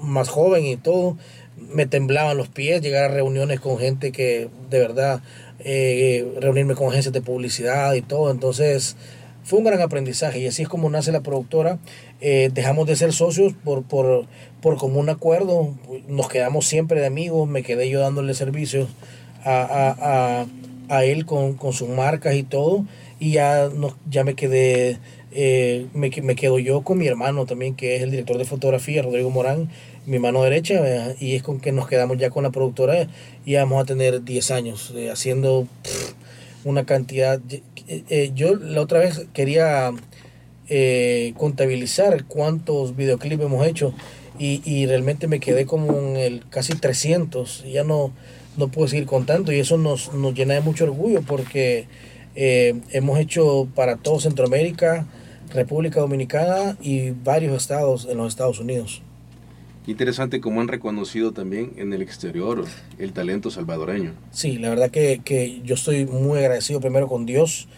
más 0.00 0.28
joven 0.28 0.64
y 0.66 0.76
todo, 0.76 1.16
me 1.56 1.86
temblaban 1.86 2.36
los 2.36 2.48
pies 2.48 2.80
llegar 2.80 3.10
a 3.10 3.14
reuniones 3.14 3.60
con 3.60 3.78
gente 3.78 4.12
que 4.12 4.48
de 4.70 4.78
verdad 4.78 5.22
eh, 5.60 6.26
reunirme 6.40 6.74
con 6.74 6.88
agencias 6.88 7.12
de 7.12 7.20
publicidad 7.20 7.94
y 7.94 8.02
todo. 8.02 8.30
Entonces 8.30 8.96
fue 9.44 9.58
un 9.58 9.64
gran 9.64 9.80
aprendizaje 9.80 10.40
y 10.40 10.46
así 10.46 10.62
es 10.62 10.68
como 10.68 10.90
nace 10.90 11.10
la 11.10 11.22
productora. 11.22 11.78
Eh, 12.20 12.50
dejamos 12.52 12.86
de 12.86 12.96
ser 12.96 13.12
socios 13.12 13.54
por, 13.64 13.82
por, 13.82 14.26
por 14.60 14.76
común 14.76 15.08
acuerdo, 15.08 15.74
nos 16.06 16.28
quedamos 16.28 16.66
siempre 16.66 17.00
de 17.00 17.06
amigos, 17.06 17.48
me 17.48 17.62
quedé 17.62 17.88
yo 17.88 18.00
dándole 18.00 18.34
servicios 18.34 18.88
a, 19.44 19.62
a, 19.62 20.40
a, 20.40 20.46
a 20.88 21.04
él 21.04 21.24
con, 21.24 21.54
con, 21.54 21.72
sus 21.72 21.88
marcas 21.88 22.34
y 22.34 22.42
todo. 22.42 22.84
y 23.20 23.32
ya, 23.32 23.70
ya 24.10 24.24
me 24.24 24.34
quedé, 24.34 24.98
eh, 25.32 25.86
me, 25.94 26.10
me 26.22 26.36
quedo 26.36 26.58
yo 26.58 26.82
con 26.82 26.98
mi 26.98 27.06
hermano 27.06 27.46
también, 27.46 27.74
que 27.74 27.96
es 27.96 28.02
el 28.02 28.10
director 28.10 28.36
de 28.36 28.44
fotografía, 28.44 29.02
Rodrigo 29.02 29.30
Morán, 29.30 29.70
mi 30.08 30.18
mano 30.18 30.42
derecha, 30.42 31.14
y 31.20 31.36
es 31.36 31.42
con 31.42 31.60
que 31.60 31.72
nos 31.72 31.86
quedamos 31.86 32.18
ya 32.18 32.30
con 32.30 32.42
la 32.42 32.50
productora 32.50 33.06
y 33.44 33.54
vamos 33.54 33.82
a 33.82 33.84
tener 33.84 34.24
10 34.24 34.50
años 34.50 34.92
eh, 34.96 35.10
haciendo 35.10 35.68
una 36.64 36.84
cantidad. 36.84 37.40
Eh, 37.86 38.32
yo 38.34 38.56
la 38.56 38.80
otra 38.80 38.98
vez 38.98 39.26
quería 39.32 39.92
contabilizar 41.36 42.24
cuántos 42.24 42.94
videoclips 42.94 43.42
hemos 43.42 43.66
hecho 43.66 43.94
y, 44.38 44.60
y, 44.66 44.84
realmente 44.84 45.26
me 45.26 45.40
quedé 45.40 45.64
como 45.64 45.98
en 45.98 46.16
el 46.18 46.46
casi 46.50 46.74
300, 46.74 47.64
ya 47.72 47.84
no, 47.84 48.12
no 48.58 48.68
puedo 48.68 48.88
seguir 48.88 49.06
contando 49.06 49.52
y 49.52 49.60
eso 49.60 49.78
nos, 49.78 50.12
nos 50.12 50.34
llena 50.34 50.54
de 50.54 50.60
mucho 50.60 50.84
orgullo 50.84 51.22
porque 51.22 51.86
eh, 52.34 52.80
hemos 52.90 53.18
hecho 53.18 53.68
para 53.74 53.96
todo 53.96 54.20
Centroamérica, 54.20 55.06
República 55.52 56.00
Dominicana 56.00 56.76
y 56.80 57.10
varios 57.10 57.56
estados 57.56 58.06
en 58.10 58.18
los 58.18 58.28
Estados 58.28 58.60
Unidos. 58.60 59.02
Interesante 59.88 60.42
cómo 60.42 60.60
han 60.60 60.68
reconocido 60.68 61.32
también 61.32 61.72
en 61.78 61.94
el 61.94 62.02
exterior 62.02 62.62
el 62.98 63.14
talento 63.14 63.50
salvadoreño. 63.50 64.12
Sí, 64.32 64.58
la 64.58 64.68
verdad 64.68 64.90
que, 64.90 65.22
que 65.24 65.62
yo 65.64 65.76
estoy 65.76 66.04
muy 66.04 66.40
agradecido 66.40 66.78
primero 66.78 67.08
con 67.08 67.24
Dios, 67.24 67.68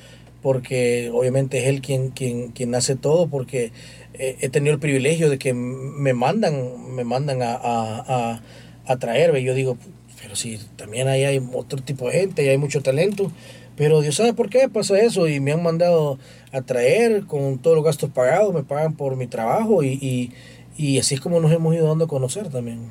porque 0.42 1.08
obviamente 1.14 1.58
es 1.58 1.68
Él 1.68 1.80
quien, 1.80 2.10
quien, 2.10 2.48
quien 2.48 2.74
hace 2.74 2.96
todo, 2.96 3.28
porque 3.28 3.70
eh, 4.14 4.36
he 4.40 4.48
tenido 4.48 4.74
el 4.74 4.80
privilegio 4.80 5.30
de 5.30 5.38
que 5.38 5.54
me 5.54 6.12
mandan, 6.12 6.96
me 6.96 7.04
mandan 7.04 7.42
a, 7.42 7.54
a, 7.54 8.42
a, 8.86 8.96
traerme. 8.98 9.44
Yo 9.44 9.54
digo, 9.54 9.78
pero 10.20 10.34
sí, 10.34 10.58
también 10.74 11.06
ahí 11.06 11.22
hay 11.22 11.40
otro 11.52 11.80
tipo 11.80 12.08
de 12.08 12.18
gente, 12.18 12.44
y 12.44 12.48
hay 12.48 12.58
mucho 12.58 12.82
talento. 12.82 13.30
Pero 13.76 14.00
Dios 14.00 14.16
sabe 14.16 14.34
por 14.34 14.50
qué 14.50 14.68
pasa 14.68 14.98
eso 14.98 15.28
y 15.28 15.38
me 15.38 15.52
han 15.52 15.62
mandado 15.62 16.18
a 16.52 16.60
traer 16.60 17.24
con 17.26 17.58
todos 17.58 17.76
los 17.76 17.84
gastos 17.84 18.10
pagados, 18.10 18.52
me 18.52 18.64
pagan 18.64 18.94
por 18.94 19.16
mi 19.16 19.28
trabajo 19.28 19.84
y, 19.84 19.92
y, 19.92 20.32
así 20.98 21.14
es 21.14 21.20
como 21.20 21.40
nos 21.40 21.52
hemos 21.52 21.74
ido 21.74 21.86
dando 21.88 22.04
a 22.04 22.08
conocer 22.08 22.48
también. 22.48 22.90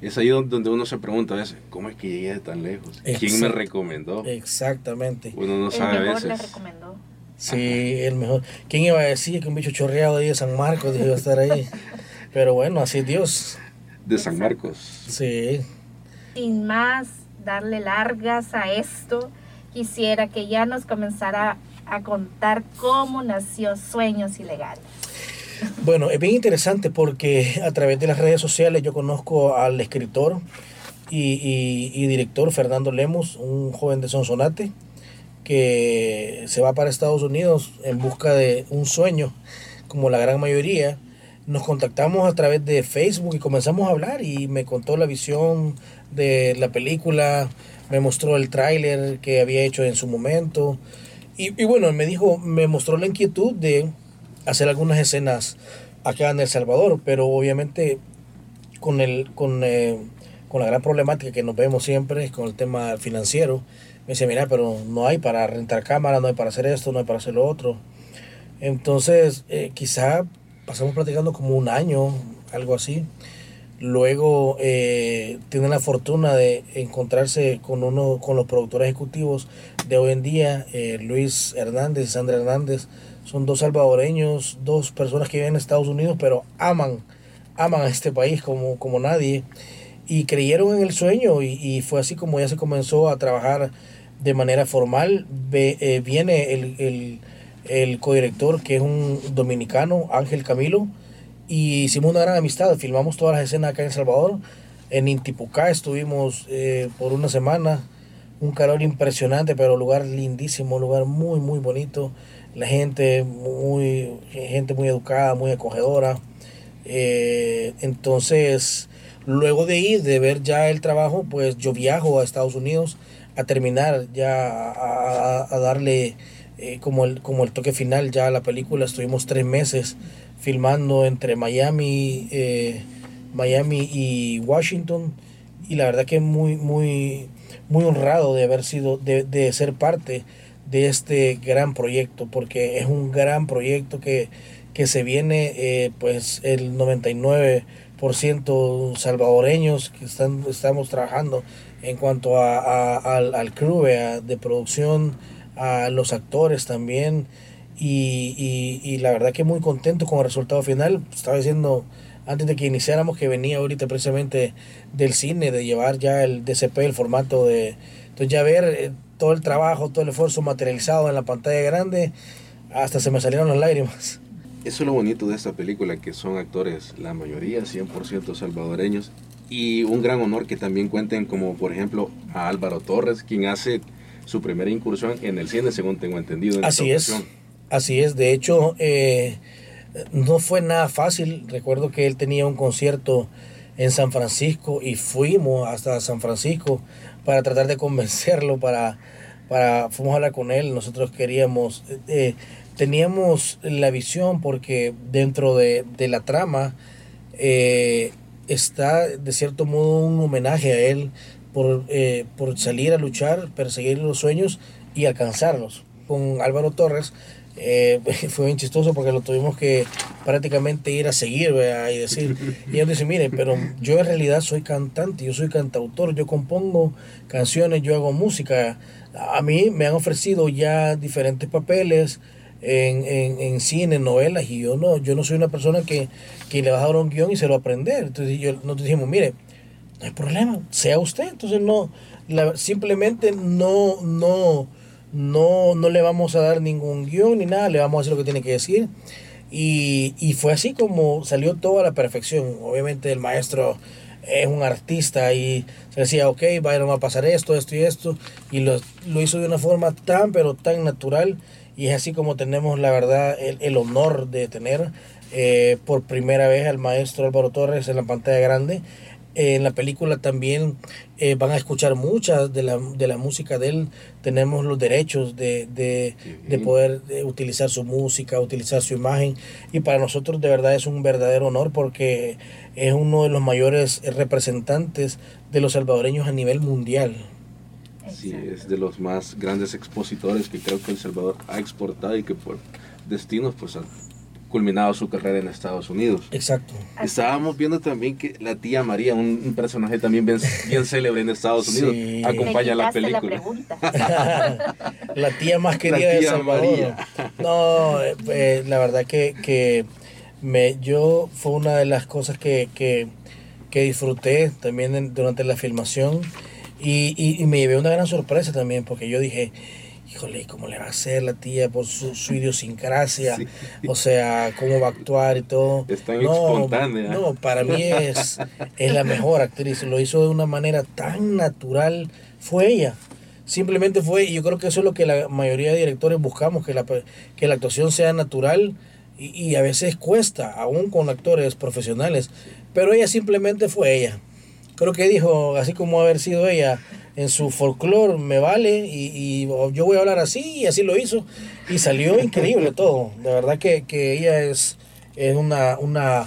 Es 0.00 0.18
ahí 0.18 0.28
donde 0.28 0.68
uno 0.68 0.84
se 0.84 0.98
pregunta 0.98 1.34
a 1.34 1.38
veces, 1.38 1.56
¿cómo 1.70 1.88
es 1.88 1.96
que 1.96 2.08
llegué 2.08 2.34
de 2.34 2.40
tan 2.40 2.62
lejos? 2.62 3.02
¿Quién 3.18 3.40
me 3.40 3.48
recomendó? 3.48 4.24
Exactamente. 4.24 5.32
Uno 5.34 5.56
no 5.56 5.70
sabe 5.70 5.96
a 5.96 6.14
veces. 6.14 6.42
recomendó. 6.42 6.96
Sí, 7.36 7.94
el 8.00 8.14
mejor. 8.14 8.42
¿Quién 8.68 8.84
iba 8.84 8.98
a 8.98 9.02
decir 9.02 9.40
que 9.40 9.48
un 9.48 9.54
bicho 9.54 9.70
chorreado 9.70 10.18
ahí 10.18 10.28
de 10.28 10.34
San 10.34 10.56
Marcos 10.56 10.96
iba 10.96 11.14
a 11.14 11.16
estar 11.16 11.38
ahí? 11.38 11.68
Pero 12.32 12.54
bueno, 12.54 12.80
así 12.80 12.98
es 12.98 13.06
Dios. 13.06 13.58
De 14.06 14.18
San 14.18 14.38
Marcos. 14.38 14.76
Sí. 15.08 15.60
Sin 16.34 16.66
más, 16.66 17.08
darle 17.44 17.80
largas 17.80 18.54
a 18.54 18.72
esto, 18.72 19.30
quisiera 19.72 20.28
que 20.28 20.48
ya 20.48 20.66
nos 20.66 20.84
comenzara 20.84 21.56
a 21.86 22.02
contar 22.02 22.62
cómo 22.76 23.22
nació 23.22 23.76
Sueños 23.76 24.38
Ilegales. 24.38 24.84
Bueno, 25.82 26.10
es 26.10 26.18
bien 26.18 26.34
interesante 26.34 26.90
porque 26.90 27.60
a 27.62 27.70
través 27.72 27.98
de 27.98 28.06
las 28.06 28.18
redes 28.18 28.40
sociales 28.40 28.82
yo 28.82 28.92
conozco 28.92 29.56
al 29.56 29.80
escritor 29.80 30.40
y, 31.10 31.92
y 31.94 32.06
director 32.06 32.50
Fernando 32.52 32.92
Lemos, 32.92 33.36
un 33.36 33.72
joven 33.72 34.00
de 34.00 34.08
Sonsonate 34.08 34.72
que 35.44 36.44
se 36.46 36.60
va 36.60 36.72
para 36.72 36.90
Estados 36.90 37.22
Unidos 37.22 37.72
en 37.84 37.98
busca 37.98 38.34
de 38.34 38.64
un 38.70 38.86
sueño, 38.86 39.32
como 39.88 40.10
la 40.10 40.18
gran 40.18 40.40
mayoría. 40.40 40.98
Nos 41.46 41.62
contactamos 41.62 42.26
a 42.26 42.34
través 42.34 42.64
de 42.64 42.82
Facebook 42.82 43.34
y 43.36 43.38
comenzamos 43.38 43.86
a 43.86 43.90
hablar 43.90 44.22
y 44.24 44.48
me 44.48 44.64
contó 44.64 44.96
la 44.96 45.04
visión 45.04 45.76
de 46.10 46.56
la 46.58 46.70
película, 46.72 47.50
me 47.90 48.00
mostró 48.00 48.36
el 48.36 48.48
tráiler 48.48 49.18
que 49.18 49.42
había 49.42 49.62
hecho 49.62 49.84
en 49.84 49.94
su 49.94 50.06
momento 50.06 50.78
y, 51.36 51.60
y, 51.60 51.64
bueno, 51.66 51.92
me 51.92 52.06
dijo, 52.06 52.38
me 52.38 52.66
mostró 52.66 52.96
la 52.96 53.06
inquietud 53.06 53.52
de 53.54 53.90
hacer 54.46 54.68
algunas 54.68 54.98
escenas 54.98 55.56
acá 56.04 56.30
en 56.30 56.40
El 56.40 56.48
Salvador, 56.48 57.00
pero 57.04 57.26
obviamente 57.26 57.98
con, 58.80 59.00
el, 59.00 59.30
con, 59.34 59.62
eh, 59.64 59.98
con 60.48 60.60
la 60.60 60.66
gran 60.66 60.82
problemática 60.82 61.32
que 61.32 61.42
nos 61.42 61.56
vemos 61.56 61.84
siempre 61.84 62.30
con 62.30 62.46
el 62.46 62.54
tema 62.54 62.96
financiero, 62.98 63.62
me 64.06 64.12
dice, 64.12 64.26
mira, 64.26 64.46
pero 64.46 64.76
no 64.86 65.06
hay 65.06 65.18
para 65.18 65.46
rentar 65.46 65.82
cámara, 65.82 66.20
no 66.20 66.26
hay 66.26 66.34
para 66.34 66.50
hacer 66.50 66.66
esto, 66.66 66.92
no 66.92 66.98
hay 66.98 67.04
para 67.04 67.18
hacer 67.18 67.34
lo 67.34 67.46
otro. 67.46 67.78
Entonces, 68.60 69.44
eh, 69.48 69.70
quizá 69.72 70.24
pasamos 70.66 70.94
platicando 70.94 71.32
como 71.32 71.56
un 71.56 71.68
año, 71.68 72.14
algo 72.52 72.74
así. 72.74 73.04
Luego 73.80 74.56
eh, 74.60 75.38
la 75.52 75.80
fortuna 75.80 76.34
de 76.34 76.64
encontrarse 76.74 77.60
con 77.62 77.82
uno, 77.82 78.18
con 78.20 78.36
los 78.36 78.46
productores 78.46 78.86
ejecutivos 78.86 79.48
de 79.88 79.98
hoy 79.98 80.12
en 80.12 80.22
día, 80.22 80.66
eh, 80.72 80.98
Luis 81.00 81.54
Hernández 81.56 82.10
Sandra 82.10 82.36
Hernández. 82.36 82.86
Son 83.24 83.46
dos 83.46 83.60
salvadoreños, 83.60 84.58
dos 84.64 84.92
personas 84.92 85.28
que 85.28 85.38
viven 85.38 85.54
en 85.54 85.56
Estados 85.56 85.88
Unidos, 85.88 86.16
pero 86.20 86.44
aman, 86.58 87.00
aman 87.56 87.82
a 87.82 87.88
este 87.88 88.12
país 88.12 88.42
como, 88.42 88.78
como 88.78 89.00
nadie. 89.00 89.42
Y 90.06 90.24
creyeron 90.24 90.76
en 90.76 90.82
el 90.82 90.92
sueño 90.92 91.40
y, 91.40 91.52
y 91.54 91.80
fue 91.80 92.00
así 92.00 92.14
como 92.14 92.38
ya 92.38 92.48
se 92.48 92.56
comenzó 92.56 93.08
a 93.08 93.16
trabajar 93.16 93.70
de 94.20 94.34
manera 94.34 94.66
formal. 94.66 95.26
Eh, 95.52 96.02
viene 96.04 96.52
el, 96.52 96.74
el, 96.78 97.20
el 97.64 97.98
codirector, 97.98 98.62
que 98.62 98.76
es 98.76 98.82
un 98.82 99.20
dominicano, 99.34 100.08
Ángel 100.12 100.44
Camilo, 100.44 100.86
y 101.48 101.84
hicimos 101.84 102.10
una 102.10 102.20
gran 102.20 102.36
amistad. 102.36 102.76
Filmamos 102.76 103.16
todas 103.16 103.36
las 103.36 103.44
escenas 103.44 103.70
acá 103.70 103.82
en 103.84 103.90
Salvador. 103.90 104.38
En 104.90 105.08
Intipucá 105.08 105.70
estuvimos 105.70 106.46
eh, 106.50 106.90
por 106.98 107.14
una 107.14 107.28
semana. 107.28 107.80
Un 108.40 108.52
calor 108.52 108.82
impresionante, 108.82 109.56
pero 109.56 109.76
lugar 109.76 110.04
lindísimo, 110.04 110.78
lugar 110.78 111.06
muy, 111.06 111.40
muy 111.40 111.60
bonito. 111.60 112.12
La 112.54 112.66
gente 112.66 113.24
muy, 113.24 114.10
gente 114.30 114.74
muy 114.74 114.88
educada, 114.88 115.34
muy 115.34 115.50
acogedora. 115.50 116.18
Eh, 116.84 117.74
entonces, 117.80 118.88
luego 119.26 119.66
de 119.66 119.78
ir, 119.78 120.02
de 120.02 120.18
ver 120.20 120.42
ya 120.42 120.70
el 120.70 120.80
trabajo, 120.80 121.24
pues 121.28 121.56
yo 121.56 121.72
viajo 121.72 122.20
a 122.20 122.24
Estados 122.24 122.54
Unidos 122.54 122.96
a 123.36 123.44
terminar 123.44 124.06
ya 124.12 124.70
a, 125.50 125.58
darle 125.58 126.14
eh, 126.58 126.78
como, 126.80 127.04
el, 127.04 127.20
como 127.22 127.42
el 127.42 127.50
toque 127.50 127.72
final 127.72 128.10
ya 128.10 128.28
a 128.28 128.30
la 128.30 128.42
película. 128.42 128.84
Estuvimos 128.84 129.26
tres 129.26 129.44
meses 129.44 129.96
filmando 130.38 131.06
entre 131.06 131.34
Miami, 131.34 132.28
eh, 132.30 132.82
Miami 133.34 133.88
y 133.92 134.40
Washington 134.40 135.12
y 135.68 135.74
la 135.74 135.86
verdad 135.86 136.04
que 136.04 136.20
muy, 136.20 136.56
muy, 136.56 137.26
muy 137.68 137.84
honrado 137.84 138.34
de 138.34 138.44
haber 138.44 138.62
sido, 138.62 138.98
de, 138.98 139.24
de 139.24 139.52
ser 139.52 139.72
parte 139.72 140.22
de 140.70 140.88
este 140.88 141.38
gran 141.42 141.74
proyecto 141.74 142.28
porque 142.30 142.78
es 142.78 142.86
un 142.86 143.12
gran 143.12 143.46
proyecto 143.46 144.00
que, 144.00 144.28
que 144.72 144.86
se 144.86 145.02
viene 145.02 145.52
eh, 145.56 145.90
pues 145.98 146.40
el 146.42 146.76
99% 146.76 148.96
salvadoreños 148.96 149.90
que 149.90 150.04
están, 150.04 150.44
estamos 150.48 150.88
trabajando 150.88 151.42
en 151.82 151.96
cuanto 151.96 152.38
a, 152.38 152.96
al, 152.96 153.34
al, 153.34 153.52
crew 153.52 153.84
de 153.84 154.38
producción, 154.40 155.16
a 155.56 155.90
los 155.90 156.12
actores 156.12 156.66
también. 156.66 157.26
Y, 157.76 158.36
y, 158.38 158.80
y, 158.88 158.98
la 158.98 159.10
verdad 159.10 159.32
que 159.32 159.42
muy 159.42 159.60
contento 159.60 160.06
con 160.06 160.18
el 160.18 160.24
resultado 160.24 160.62
final. 160.62 161.02
Estaba 161.12 161.36
diciendo 161.36 161.84
antes 162.26 162.46
de 162.46 162.56
que 162.56 162.66
iniciáramos 162.66 163.18
que 163.18 163.28
venía 163.28 163.58
ahorita 163.58 163.86
precisamente 163.86 164.54
del 164.92 165.12
cine, 165.12 165.50
de 165.50 165.64
llevar 165.64 165.98
ya 165.98 166.24
el 166.24 166.44
DCP, 166.44 166.78
el 166.78 166.94
formato 166.94 167.46
de... 167.46 167.76
Entonces 168.04 168.28
ya 168.28 168.42
ver 168.42 168.64
eh, 168.64 168.92
todo 169.18 169.32
el 169.32 169.40
trabajo, 169.40 169.90
todo 169.90 170.02
el 170.02 170.08
esfuerzo 170.08 170.42
materializado 170.42 171.08
en 171.08 171.14
la 171.14 171.22
pantalla 171.22 171.60
grande, 171.60 172.12
hasta 172.72 173.00
se 173.00 173.10
me 173.10 173.20
salieron 173.20 173.48
las 173.48 173.58
lágrimas. 173.58 174.20
Eso 174.64 174.82
es 174.82 174.86
lo 174.86 174.94
bonito 174.94 175.26
de 175.26 175.36
esta 175.36 175.52
película, 175.52 175.96
que 175.98 176.12
son 176.12 176.38
actores, 176.38 176.94
la 176.98 177.12
mayoría 177.12 177.60
100% 177.60 178.34
salvadoreños, 178.34 179.12
y 179.50 179.84
un 179.84 180.02
gran 180.02 180.20
honor 180.22 180.46
que 180.46 180.56
también 180.56 180.88
cuenten 180.88 181.26
como 181.26 181.54
por 181.54 181.72
ejemplo 181.72 182.10
a 182.32 182.48
Álvaro 182.48 182.80
Torres, 182.80 183.22
quien 183.22 183.46
hace 183.46 183.82
su 184.24 184.40
primera 184.40 184.70
incursión 184.70 185.14
en 185.22 185.38
el 185.38 185.48
cine, 185.48 185.70
según 185.70 185.98
tengo 185.98 186.18
entendido. 186.18 186.58
En 186.58 186.64
así 186.64 186.90
es, 186.90 187.14
así 187.68 188.00
es. 188.00 188.16
De 188.16 188.32
hecho, 188.32 188.74
eh, 188.78 189.38
no 190.12 190.38
fue 190.38 190.60
nada 190.60 190.88
fácil. 190.88 191.44
Recuerdo 191.48 191.90
que 191.90 192.06
él 192.06 192.16
tenía 192.16 192.46
un 192.46 192.54
concierto 192.54 193.28
en 193.76 193.90
San 193.90 194.12
Francisco 194.12 194.80
y 194.82 194.94
fuimos 194.94 195.68
hasta 195.68 196.00
San 196.00 196.20
Francisco 196.20 196.80
para 197.24 197.42
tratar 197.42 197.66
de 197.66 197.76
convencerlo, 197.76 198.58
para, 198.58 198.98
para 199.48 199.90
fuimos 199.90 200.12
a 200.12 200.16
hablar 200.16 200.32
con 200.32 200.50
él. 200.50 200.74
Nosotros 200.74 201.10
queríamos, 201.10 201.84
eh, 202.08 202.34
teníamos 202.76 203.58
la 203.62 203.90
visión 203.90 204.40
porque 204.40 204.94
dentro 205.10 205.56
de, 205.56 205.84
de 205.96 206.08
la 206.08 206.20
trama 206.20 206.74
eh, 207.38 208.12
está 208.48 209.08
de 209.08 209.32
cierto 209.32 209.64
modo 209.64 210.06
un 210.06 210.20
homenaje 210.20 210.72
a 210.72 210.80
él 210.80 211.10
por, 211.52 211.84
eh, 211.88 212.26
por 212.36 212.58
salir 212.58 212.92
a 212.92 212.98
luchar, 212.98 213.48
perseguir 213.54 213.98
los 213.98 214.18
sueños 214.18 214.58
y 214.94 215.06
alcanzarlos. 215.06 215.84
Con 216.06 216.42
Álvaro 216.42 216.70
Torres 216.70 217.14
eh, 217.56 218.00
fue 218.28 218.46
bien 218.46 218.56
chistoso 218.56 218.94
porque 218.94 219.12
lo 219.12 219.20
tuvimos 219.20 219.56
que 219.56 219.84
prácticamente 220.24 220.90
ir 220.90 221.06
a 221.06 221.12
seguir 221.12 221.52
¿verdad? 221.52 221.90
y 221.90 221.98
decir, 221.98 222.36
y 222.72 222.76
ellos 222.76 222.88
dicen, 222.88 223.08
mire, 223.08 223.30
pero 223.30 223.56
yo 223.80 223.98
en 223.98 224.06
realidad 224.06 224.40
soy 224.40 224.62
cantante, 224.62 225.24
yo 225.24 225.32
soy 225.32 225.48
cantautor, 225.48 226.14
yo 226.14 226.26
compongo 226.26 226.92
canciones, 227.28 227.82
yo 227.82 227.94
hago 227.94 228.12
música. 228.12 228.78
A 229.14 229.42
mí 229.42 229.70
me 229.70 229.86
han 229.86 229.94
ofrecido 229.94 230.48
ya 230.48 230.96
diferentes 230.96 231.48
papeles 231.48 232.20
en, 232.60 233.04
en, 233.04 233.40
en 233.40 233.60
cine, 233.60 233.98
novelas, 233.98 234.50
y 234.50 234.60
yo 234.60 234.76
no, 234.76 234.96
yo 234.96 235.14
no 235.14 235.22
soy 235.22 235.36
una 235.36 235.48
persona 235.48 235.82
que, 235.82 236.08
que 236.48 236.62
le 236.62 236.70
va 236.70 236.82
a 236.82 236.86
dar 236.86 236.96
un 236.96 237.10
guion 237.10 237.30
y 237.30 237.36
se 237.36 237.46
lo 237.46 237.50
va 237.50 237.56
a 237.56 237.60
aprender. 237.60 238.04
Entonces 238.04 238.38
yo, 238.40 238.54
nos 238.64 238.82
dijimos, 238.82 239.08
mire, 239.08 239.34
no 240.00 240.06
hay 240.06 240.12
problema, 240.12 240.60
sea 240.70 240.98
usted. 240.98 241.28
Entonces 241.28 241.60
no, 241.60 241.90
la, 242.28 242.56
simplemente 242.56 243.32
no, 243.32 244.00
no, 244.02 244.66
no, 245.14 245.74
no 245.74 245.88
le 245.88 246.02
vamos 246.02 246.34
a 246.34 246.40
dar 246.40 246.60
ningún 246.60 247.06
guion 247.06 247.38
ni 247.38 247.46
nada, 247.46 247.68
le 247.68 247.78
vamos 247.78 247.98
a 247.98 248.00
hacer 248.02 248.12
lo 248.12 248.18
que 248.18 248.24
tiene 248.24 248.42
que 248.42 248.52
decir. 248.52 248.88
Y, 249.50 250.14
y 250.18 250.32
fue 250.32 250.52
así 250.52 250.74
como 250.74 251.24
salió 251.24 251.54
todo 251.54 251.78
a 251.78 251.84
la 251.84 251.92
perfección. 251.92 252.58
Obviamente 252.60 253.12
el 253.12 253.20
maestro 253.20 253.78
es 254.26 254.46
un 254.46 254.62
artista 254.62 255.32
y 255.32 255.64
se 255.90 256.00
decía, 256.00 256.28
ok, 256.28 256.42
va 256.64 256.74
a 256.74 256.98
pasar 256.98 257.24
esto, 257.24 257.54
esto 257.54 257.76
y 257.76 257.84
esto. 257.84 258.18
Y 258.50 258.60
lo, 258.60 258.80
lo 259.06 259.22
hizo 259.22 259.38
de 259.38 259.46
una 259.46 259.58
forma 259.58 259.92
tan, 259.92 260.32
pero 260.32 260.54
tan 260.54 260.82
natural. 260.82 261.38
Y 261.76 261.86
es 261.86 261.94
así 261.94 262.12
como 262.12 262.36
tenemos, 262.36 262.78
la 262.78 262.90
verdad, 262.90 263.36
el, 263.38 263.58
el 263.60 263.76
honor 263.76 264.28
de 264.28 264.48
tener 264.48 264.90
eh, 265.32 265.78
por 265.84 266.02
primera 266.02 266.48
vez 266.48 266.66
al 266.66 266.78
maestro 266.78 267.26
Álvaro 267.26 267.50
Torres 267.50 267.88
en 267.88 267.96
la 267.96 268.04
pantalla 268.04 268.38
grande 268.38 268.82
en 269.34 269.62
la 269.62 269.72
película 269.72 270.18
también 270.18 270.76
eh, 271.18 271.34
van 271.34 271.50
a 271.50 271.56
escuchar 271.56 271.94
mucha 271.94 272.48
de 272.48 272.62
la, 272.62 272.78
de 272.78 273.06
la 273.06 273.16
música 273.16 273.58
de 273.58 273.68
él. 273.68 273.88
Tenemos 274.22 274.64
los 274.64 274.78
derechos 274.78 275.36
de, 275.36 275.66
de, 275.66 276.16
de 276.48 276.58
poder 276.58 277.02
utilizar 277.24 277.70
su 277.70 277.84
música, 277.84 278.40
utilizar 278.40 278.82
su 278.82 278.94
imagen. 278.94 279.36
Y 279.72 279.80
para 279.80 279.98
nosotros 279.98 280.40
de 280.40 280.48
verdad 280.48 280.74
es 280.74 280.86
un 280.86 281.02
verdadero 281.02 281.48
honor 281.48 281.72
porque 281.72 282.38
es 282.76 282.92
uno 282.92 283.24
de 283.24 283.28
los 283.28 283.42
mayores 283.42 284.02
representantes 284.16 285.18
de 285.50 285.60
los 285.60 285.72
salvadoreños 285.72 286.26
a 286.26 286.32
nivel 286.32 286.60
mundial. 286.60 287.16
Sí, 288.12 288.32
es 288.32 288.68
de 288.68 288.76
los 288.76 289.00
más 289.00 289.36
grandes 289.38 289.74
expositores 289.74 290.48
que 290.48 290.58
creo 290.58 290.80
que 290.80 290.92
El 290.92 290.98
Salvador 290.98 291.36
ha 291.48 291.58
exportado 291.58 292.16
y 292.16 292.22
que 292.22 292.34
por 292.34 292.58
destinos 293.08 293.54
pues 293.58 293.78
culminado 294.54 294.94
su 294.94 295.08
carrera 295.08 295.40
en 295.40 295.48
Estados 295.48 295.90
Unidos. 295.90 296.22
Exacto. 296.30 296.74
Estábamos 297.02 297.56
viendo 297.56 297.80
también 297.80 298.16
que 298.16 298.36
la 298.38 298.54
tía 298.54 298.84
María, 298.84 299.12
un, 299.14 299.42
un 299.44 299.54
personaje 299.56 299.98
también 299.98 300.24
bien, 300.24 300.38
bien, 300.68 300.86
célebre 300.86 301.22
en 301.22 301.28
Estados 301.30 301.66
Unidos, 301.68 301.90
Sí. 301.92 302.22
acompaña 302.24 302.76
la 302.76 302.92
Me 302.92 303.00
quitaste 303.00 303.00
película. 303.00 303.20
La, 303.20 303.40
pregunta. 303.42 303.78
la 305.16 305.30
tía 305.38 305.58
más 305.58 305.76
querida 305.78 305.98
La 306.06 306.12
de 306.14 306.18
tía 306.20 306.30
Salvador. 306.30 306.70
María. 306.70 306.96
No, 307.40 308.00
eh, 308.00 308.14
eh, 308.28 308.64
la 308.68 308.78
verdad 308.78 309.04
que, 309.06 309.34
que 309.42 309.86
me, 310.40 310.78
yo 310.80 311.28
fue 311.34 311.50
una 311.50 311.74
de 311.76 311.84
las 311.86 312.06
cosas 312.06 312.38
que, 312.38 312.68
que, 312.76 313.08
que 313.70 313.82
disfruté 313.82 314.52
también 314.60 314.94
en- 314.94 315.14
durante 315.14 315.42
la 315.42 315.56
filmación 315.56 316.20
y, 316.80 317.14
y, 317.16 317.42
y 317.42 317.46
me 317.46 317.58
llevé 317.58 317.76
una 317.76 317.90
gran 317.90 318.06
sorpresa 318.06 318.52
también 318.52 318.84
porque 318.84 319.08
yo 319.08 319.18
dije, 319.18 319.50
híjole, 320.10 320.46
¿cómo 320.46 320.68
le 320.68 320.78
va 320.78 320.86
a 320.86 320.90
hacer 320.90 321.22
la 321.22 321.34
tía 321.34 321.68
por 321.68 321.86
su, 321.86 322.14
su 322.14 322.34
idiosincrasia? 322.34 323.36
Sí. 323.82 323.88
O 323.88 323.94
sea, 323.94 324.52
cómo 324.58 324.80
va 324.80 324.88
a 324.88 324.90
actuar 324.90 325.36
y 325.36 325.42
todo. 325.42 325.84
Es 325.88 326.02
tan 326.02 326.20
espontánea. 326.20 327.10
No, 327.10 327.34
para 327.34 327.64
mí 327.64 327.82
es, 327.82 328.38
es 328.76 328.92
la 328.92 329.04
mejor 329.04 329.40
actriz. 329.40 329.82
Lo 329.82 330.00
hizo 330.00 330.22
de 330.22 330.28
una 330.28 330.46
manera 330.46 330.82
tan 330.82 331.36
natural. 331.36 332.10
Fue 332.38 332.68
ella. 332.68 332.94
Simplemente 333.44 334.02
fue, 334.02 334.24
y 334.24 334.34
yo 334.34 334.42
creo 334.42 334.58
que 334.58 334.68
eso 334.68 334.80
es 334.80 334.84
lo 334.84 334.94
que 334.94 335.06
la 335.06 335.28
mayoría 335.28 335.72
de 335.72 335.78
directores 335.78 336.18
buscamos, 336.18 336.64
que 336.64 336.72
la, 336.72 336.84
que 337.36 337.48
la 337.48 337.54
actuación 337.54 337.92
sea 337.92 338.12
natural 338.12 338.74
y, 339.18 339.26
y 339.26 339.56
a 339.56 339.62
veces 339.62 339.96
cuesta, 339.96 340.52
aún 340.52 340.90
con 340.90 341.08
actores 341.10 341.54
profesionales. 341.54 342.30
Pero 342.72 342.92
ella 342.92 343.06
simplemente 343.06 343.68
fue 343.68 343.96
ella. 343.96 344.20
Creo 344.76 344.92
que 344.92 345.08
dijo, 345.08 345.56
así 345.56 345.72
como 345.72 346.00
haber 346.00 346.18
sido 346.18 346.48
ella 346.48 346.80
en 347.16 347.28
su 347.28 347.50
folclore, 347.50 348.18
me 348.18 348.38
vale 348.38 348.86
y, 348.86 349.10
y 349.14 349.46
yo 349.72 349.84
voy 349.84 349.96
a 349.96 350.00
hablar 350.00 350.18
así 350.18 350.40
y 350.40 350.66
así 350.66 350.82
lo 350.82 350.96
hizo. 350.96 351.24
Y 351.68 351.78
salió 351.78 352.18
increíble 352.22 352.72
todo. 352.72 353.12
De 353.22 353.32
verdad 353.32 353.58
que, 353.58 353.82
que 353.82 354.12
ella 354.18 354.40
es, 354.42 354.78
es 355.16 355.36
una, 355.36 355.78
una 355.78 356.26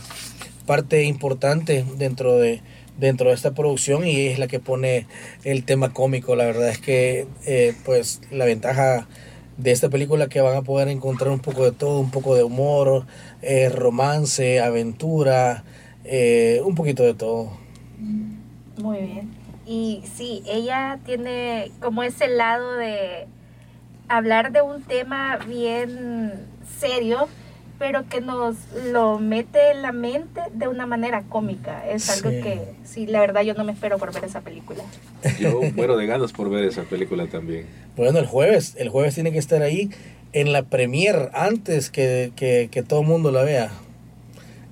parte 0.65 1.03
importante 1.03 1.86
dentro 1.97 2.38
de, 2.38 2.62
dentro 2.97 3.30
de 3.30 3.36
esta 3.36 3.52
producción 3.54 4.06
y 4.08 4.28
es 4.28 4.39
la 4.39 4.47
que 4.47 4.60
pone 4.60 5.08
el 5.43 5.63
tema 5.63 5.93
cómico. 5.93 6.36
La 6.36 6.45
verdad 6.45 6.69
es 6.69 6.80
que 6.80 7.28
eh, 7.45 7.73
pues 7.86 8.21
la 8.32 8.45
ventaja 8.45 9.08
de 9.58 9.71
esta 9.71 9.89
película 9.89 10.28
que 10.28 10.41
van 10.41 10.56
a 10.56 10.62
poder 10.62 10.88
encontrar 10.88 11.32
un 11.32 11.39
poco 11.39 11.65
de 11.65 11.71
todo, 11.71 12.00
un 12.00 12.12
poco 12.12 12.36
de 12.36 12.43
humor, 12.43 13.06
eh, 13.41 13.69
romance, 13.69 14.60
aventura, 14.60 15.63
eh, 16.04 16.62
un 16.63 16.76
poquito 16.76 17.04
de 17.04 17.13
todo. 17.13 17.52
Muy 18.78 18.97
bien. 19.00 19.37
Y 19.67 20.01
sí, 20.15 20.43
ella 20.47 20.97
tiene 21.06 21.71
como 21.82 22.01
ese 22.03 22.30
lado 22.30 22.75
de 22.77 23.27
hablar 24.08 24.51
de 24.53 24.62
un 24.62 24.82
tema 24.82 25.38
bien 25.45 26.32
serio, 26.80 27.27
pero 27.77 28.08
que 28.10 28.21
nos 28.21 28.56
lo 28.91 29.19
mete 29.19 29.71
en 29.71 29.82
la 29.82 29.91
mente 29.91 30.39
de 30.53 30.67
una 30.69 30.86
manera 30.88 31.23
cómica. 31.30 31.86
Es 31.88 32.10
algo 32.10 32.30
Sí. 32.32 32.41
que, 32.41 32.62
sí, 32.86 33.06
la 33.08 33.19
verdad 33.19 33.41
yo 33.41 33.53
no 33.56 33.63
me 33.65 33.73
espero 33.73 33.97
por 33.97 34.13
ver 34.13 34.23
esa 34.23 34.39
película. 34.41 34.84
Yo 35.39 35.60
muero 35.75 35.97
de 35.97 36.06
ganas 36.08 36.32
por 36.32 36.49
ver 36.49 36.63
esa 36.63 36.84
película 36.84 37.27
también. 37.27 37.65
Bueno, 37.97 38.19
el 38.19 38.25
jueves, 38.25 38.75
el 38.80 38.89
jueves 38.89 39.15
tiene 39.15 39.32
que 39.34 39.38
estar 39.39 39.62
ahí 39.62 39.89
en 40.34 40.53
la 40.53 40.63
premier 40.63 41.30
antes 41.34 41.89
que, 41.91 42.32
que, 42.36 42.69
que 42.71 42.84
todo 42.84 43.01
el 43.01 43.08
mundo 43.08 43.32
la 43.32 43.43
vea 43.43 43.71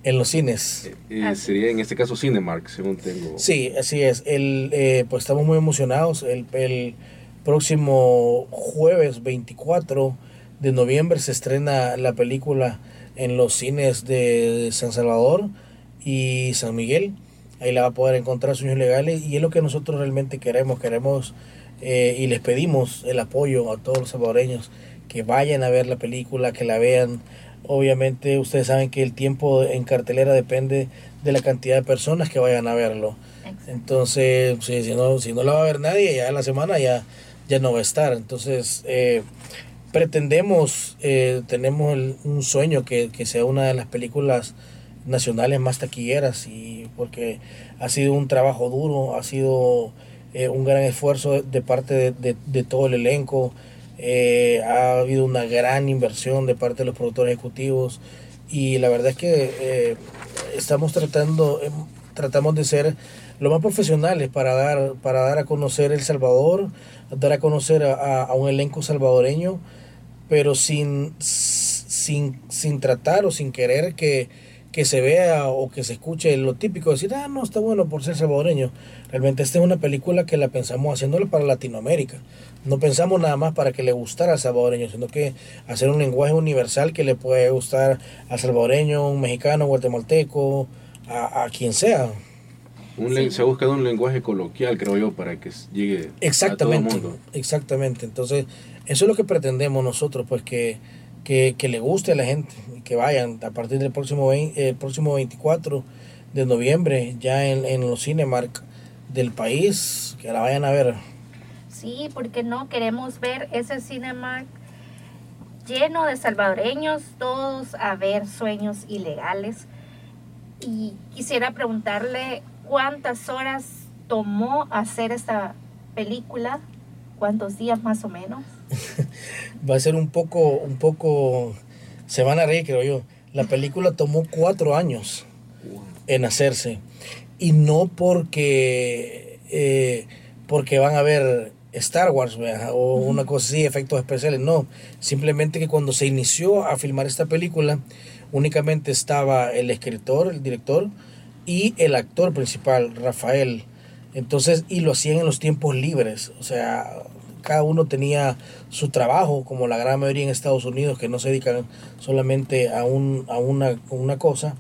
en 0.06 0.18
los 0.18 0.30
cines. 0.30 0.92
Eh, 1.10 1.30
eh, 1.30 1.36
sería 1.36 1.70
en 1.70 1.80
este 1.80 1.96
caso 1.96 2.16
Cinemark, 2.16 2.70
según 2.70 2.96
tengo. 2.96 3.38
Sí, 3.38 3.74
así 3.78 4.02
es. 4.02 4.24
El, 4.26 4.70
eh, 4.72 5.04
pues 5.10 5.24
estamos 5.24 5.46
muy 5.46 5.58
emocionados. 5.58 6.24
El, 6.24 6.46
el 6.54 6.94
próximo 7.44 8.48
jueves 8.52 9.24
24 9.24 10.16
de 10.60 10.72
noviembre 10.72 11.20
se 11.20 11.32
estrena 11.32 11.98
la 11.98 12.14
película 12.14 12.80
en 13.16 13.36
los 13.36 13.56
cines 13.56 14.06
de 14.06 14.70
San 14.72 14.92
Salvador 14.92 15.50
y 16.04 16.54
San 16.54 16.76
Miguel. 16.76 17.14
Ahí 17.60 17.72
la 17.72 17.82
va 17.82 17.88
a 17.88 17.92
poder 17.92 18.16
encontrar 18.16 18.56
sueños 18.56 18.78
legales 18.78 19.24
y 19.24 19.38
es 19.38 19.42
lo 19.42 19.50
que 19.50 19.64
nosotros 19.64 20.00
realmente 20.00 20.38
queremos. 20.38 20.80
Queremos 20.80 21.34
eh, 21.82 22.16
y 22.20 22.28
les 22.28 22.42
pedimos 22.42 23.04
el 23.08 23.20
apoyo 23.20 23.72
a 23.74 23.78
todos 23.78 23.98
los 23.98 24.10
salvadoreños 24.10 24.70
que 25.08 25.24
vayan 25.24 25.64
a 25.64 25.70
ver 25.70 25.88
la 25.88 25.96
película, 25.96 26.52
que 26.52 26.64
la 26.64 26.78
vean. 26.78 27.22
Obviamente 27.68 28.38
ustedes 28.40 28.68
saben 28.68 28.90
que 28.90 29.04
el 29.04 29.14
tiempo 29.14 29.64
en 29.64 29.84
cartelera 29.84 30.34
depende 30.34 30.88
de 31.24 31.32
la 31.32 31.42
cantidad 31.42 31.76
de 31.76 31.84
personas 31.84 32.30
que 32.30 32.40
vayan 32.40 32.68
a 32.68 32.74
verlo. 32.74 33.16
Entonces, 33.68 34.58
sí, 34.64 34.84
si, 34.84 34.94
no, 34.96 35.20
si 35.20 35.34
no 35.34 35.44
la 35.44 35.54
va 35.54 35.62
a 35.62 35.66
ver 35.66 35.80
nadie, 35.80 36.16
ya 36.16 36.28
en 36.28 36.34
la 36.36 36.44
semana 36.44 36.78
ya, 36.80 37.04
ya 37.48 37.60
no 37.60 37.72
va 37.74 37.80
a 37.80 37.82
estar. 37.82 38.14
Entonces, 38.14 38.84
eh, 38.88 39.24
pretendemos, 39.92 40.98
eh, 41.02 41.42
tenemos 41.48 41.94
el- 41.94 42.16
un 42.24 42.44
sueño 42.44 42.84
que, 42.86 43.10
que 43.10 43.26
sea 43.26 43.46
una 43.46 43.64
de 43.64 43.74
las 43.74 43.86
películas 43.86 44.54
nacionales 45.06 45.60
más 45.60 45.78
taquilleras 45.80 46.48
y 46.48 46.90
porque 46.98 47.40
ha 47.80 47.90
sido 47.90 48.14
un 48.14 48.28
trabajo 48.28 48.70
duro, 48.70 49.16
ha 49.16 49.24
sido 49.24 49.92
eh, 50.34 50.50
un 50.50 50.66
gran 50.66 50.82
esfuerzo 50.84 51.32
de, 51.32 51.44
de 51.44 51.62
parte 51.62 51.94
de, 51.94 52.12
de- 52.12 52.36
de 52.46 52.64
todo 52.64 52.88
el 52.88 52.96
elenco, 52.96 53.54
eh, 53.98 54.62
ha 54.68 55.00
habido 55.00 55.26
una 55.26 55.46
gran 55.46 55.90
inversión 55.90 56.46
de 56.46 56.56
parte 56.56 56.80
de 56.80 56.86
los 56.86 56.96
productores 56.96 57.34
ejecutivos 57.34 58.00
y 58.50 58.78
la 58.80 58.90
verdad 58.90 59.12
es 59.12 59.18
que 59.18 59.52
eh, 59.60 59.96
estamos 60.56 60.94
tratando, 60.94 61.62
em, 61.64 61.72
tratamos 62.14 62.56
de 62.56 62.64
ser 62.64 62.96
lo 63.40 63.50
más 63.50 63.60
profesionales 63.62 64.30
para 64.30 64.54
dar, 64.54 64.94
para 65.02 65.22
dar 65.22 65.38
a 65.40 65.46
conocer 65.46 65.92
El 65.92 66.02
Salvador, 66.02 66.70
dar 67.12 67.34
a 67.34 67.40
conocer 67.40 67.84
a, 67.84 68.24
a- 68.24 68.34
un 68.34 68.48
elenco 68.50 68.82
salvadoreño, 68.82 69.60
pero 70.30 70.56
sin, 70.56 71.14
sin, 71.20 72.42
sin 72.50 72.80
tratar 72.80 73.26
o 73.26 73.32
sin 73.32 73.52
querer 73.52 73.94
que, 73.96 74.30
que 74.72 74.86
se 74.86 75.02
vea 75.02 75.48
o 75.48 75.70
que 75.70 75.84
se 75.84 75.94
escuche 75.94 76.36
lo 76.38 76.56
típico, 76.56 76.92
decir, 76.92 77.14
ah, 77.14 77.28
no, 77.28 77.44
está 77.44 77.60
bueno 77.60 77.88
por 77.88 78.04
ser 78.04 78.16
salvadoreño. 78.16 78.72
Realmente 79.16 79.44
esta 79.44 79.60
es 79.60 79.64
una 79.64 79.78
película 79.78 80.26
que 80.26 80.36
la 80.36 80.50
pensamos 80.50 80.94
haciéndola 80.94 81.28
para 81.28 81.46
Latinoamérica. 81.46 82.18
No 82.66 82.80
pensamos 82.80 83.22
nada 83.22 83.38
más 83.38 83.54
para 83.54 83.72
que 83.72 83.82
le 83.82 83.94
gustara 83.94 84.34
al 84.34 84.40
salvadoreño, 84.40 84.90
sino 84.90 85.08
que 85.08 85.34
hacer 85.68 85.90
un 85.90 86.00
lenguaje 86.00 86.34
universal 86.34 86.92
que 86.92 87.06
le 87.06 87.16
puede 87.16 87.50
gustar 87.50 87.98
al 88.28 88.40
salvadoreño, 88.40 89.10
un 89.10 89.22
mexicano, 89.22 89.68
guatemalteco, 89.68 90.68
a, 91.08 91.46
a 91.46 91.50
quien 91.50 91.72
sea. 91.72 92.10
Un 92.98 93.32
Se 93.32 93.42
ha 93.42 93.46
buscado 93.46 93.72
un 93.72 93.86
lenguaje 93.86 94.22
coloquial, 94.22 94.78
creo 94.78 94.98
yo, 94.98 95.14
para 95.14 95.40
que 95.40 95.50
llegue 95.72 96.10
Exactamente, 96.20 96.88
a 96.88 96.90
todo 96.90 97.00
el 97.00 97.04
mundo. 97.14 97.20
exactamente. 97.32 98.06
Entonces, 98.06 98.46
eso 98.86 99.06
es 99.06 99.08
lo 99.08 99.16
que 99.16 99.24
pretendemos 99.24 99.82
nosotros, 99.82 100.26
pues 100.28 100.42
que, 100.42 100.78
que, 101.24 101.56
que 101.58 101.70
le 101.70 101.80
guste 101.80 102.12
a 102.12 102.16
la 102.16 102.26
gente, 102.26 102.54
que 102.84 102.98
vayan 102.98 103.40
a 103.46 103.52
partir 103.52 103.80
del 103.80 103.94
próximo, 103.94 104.28
vein- 104.28 104.52
el 104.58 104.76
próximo 104.76 105.14
24 105.14 105.86
de 106.34 106.46
noviembre, 106.46 107.16
ya 107.22 107.48
en, 107.48 107.64
en 107.64 107.80
los 107.80 108.04
Cinemark 108.04 108.62
del 109.16 109.32
país, 109.32 110.16
que 110.22 110.32
la 110.32 110.42
vayan 110.42 110.66
a 110.66 110.72
ver. 110.72 110.94
Sí, 111.70 112.10
porque 112.14 112.44
no 112.44 112.70
queremos 112.70 113.20
ver 113.20 113.50
ese 113.52 113.82
Cinemark 113.82 114.46
lleno 115.66 116.06
de 116.06 116.18
salvadoreños, 116.18 117.02
todos 117.18 117.74
a 117.76 117.96
ver 117.96 118.28
sueños 118.28 118.86
ilegales. 118.88 119.66
Y 120.60 120.94
quisiera 121.16 121.52
preguntarle 121.52 122.44
cuántas 122.68 123.30
horas 123.30 123.66
tomó 124.08 124.68
hacer 124.70 125.12
esta 125.12 125.56
película, 125.96 126.60
cuántos 127.18 127.58
días 127.58 127.82
más 127.82 128.04
o 128.04 128.10
menos. 128.10 128.44
Va 129.70 129.76
a 129.76 129.80
ser 129.80 129.96
un 129.96 130.10
poco, 130.10 130.40
un 130.50 130.78
poco, 130.78 131.56
se 132.06 132.24
van 132.24 132.40
a 132.40 132.46
reír 132.46 132.66
creo 132.66 132.84
yo. 132.84 133.02
La 133.34 133.46
película 133.46 133.94
tomó 133.94 134.24
cuatro 134.30 134.76
años 134.76 135.26
en 136.08 136.26
hacerse 136.26 136.80
y 137.40 137.52
no 137.52 137.90
porque, 137.94 139.40
eh, 139.52 140.08
porque 140.48 140.80
van 140.80 140.96
a 140.96 141.02
ver 141.02 141.54
Star 141.74 142.12
Wars 142.12 142.38
o 142.72 142.96
una 142.96 143.26
cosa 143.26 143.48
así, 143.48 143.66
efectos 143.66 144.00
especiales, 144.00 144.40
no. 144.40 144.66
Simplemente 145.00 145.60
que 145.60 145.68
cuando 145.68 145.92
se 145.92 146.06
inició 146.06 146.66
a 146.66 146.78
filmar 146.78 147.06
esta 147.06 147.26
película, 147.26 147.80
únicamente 148.32 148.92
estaba 148.92 149.52
el 149.52 149.70
escritor, 149.70 150.30
el 150.30 150.42
director 150.42 150.90
y 151.46 151.74
el 151.78 151.96
actor 151.96 152.34
principal, 152.34 152.96
Rafael. 152.96 153.64
Entonces, 154.14 154.64
y 154.70 154.80
lo 154.80 154.94
hacían 154.94 155.18
en 155.18 155.26
los 155.26 155.40
tiempos 155.40 155.76
libres, 155.76 156.32
o 156.40 156.44
sea, 156.44 156.90
cada 157.42 157.64
uno 157.64 157.86
tenía 157.86 158.38
su 158.70 158.90
trabajo, 158.90 159.44
como 159.46 159.68
la 159.68 159.78
gran 159.78 160.00
mayoría 160.00 160.24
en 160.24 160.30
Estados 160.30 160.66
Unidos, 160.66 160.98
que 160.98 161.10
no 161.10 161.20
se 161.20 161.30
dedican 161.30 161.66
solamente 162.00 162.70
a, 162.70 162.84
un, 162.86 163.26
a 163.30 163.38
una, 163.38 163.80
una 163.90 164.18
cosa. 164.18 164.56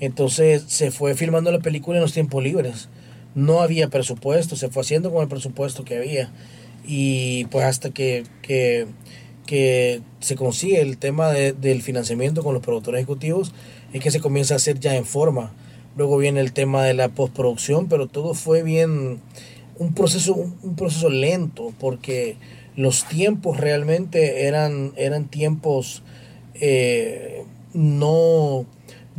Entonces 0.00 0.64
se 0.66 0.90
fue 0.90 1.14
filmando 1.14 1.52
la 1.52 1.60
película 1.60 1.98
en 1.98 2.02
los 2.02 2.12
tiempos 2.12 2.42
libres 2.42 2.88
no 3.34 3.60
había 3.60 3.88
presupuesto, 3.88 4.56
se 4.56 4.68
fue 4.68 4.82
haciendo 4.82 5.12
con 5.12 5.22
el 5.22 5.28
presupuesto 5.28 5.84
que 5.84 5.96
había. 5.96 6.30
Y 6.84 7.44
pues 7.46 7.64
hasta 7.64 7.90
que, 7.90 8.24
que, 8.42 8.86
se 10.20 10.36
consigue 10.36 10.80
el 10.80 10.96
tema 10.98 11.30
del 11.30 11.82
financiamiento 11.82 12.44
con 12.44 12.54
los 12.54 12.62
productores 12.62 13.00
ejecutivos, 13.00 13.52
es 13.92 14.00
que 14.00 14.12
se 14.12 14.20
comienza 14.20 14.54
a 14.54 14.58
hacer 14.58 14.78
ya 14.78 14.94
en 14.94 15.04
forma. 15.04 15.52
Luego 15.96 16.18
viene 16.18 16.40
el 16.40 16.52
tema 16.52 16.84
de 16.84 16.94
la 16.94 17.08
postproducción, 17.08 17.88
pero 17.88 18.06
todo 18.06 18.34
fue 18.34 18.62
bien, 18.62 19.20
un 19.76 19.94
proceso, 19.94 20.34
un 20.34 20.76
proceso 20.76 21.10
lento, 21.10 21.72
porque 21.80 22.36
los 22.76 23.04
tiempos 23.06 23.58
realmente 23.58 24.46
eran, 24.46 24.92
eran 24.96 25.26
tiempos 25.26 26.04
eh, 26.54 27.42
no, 27.74 28.66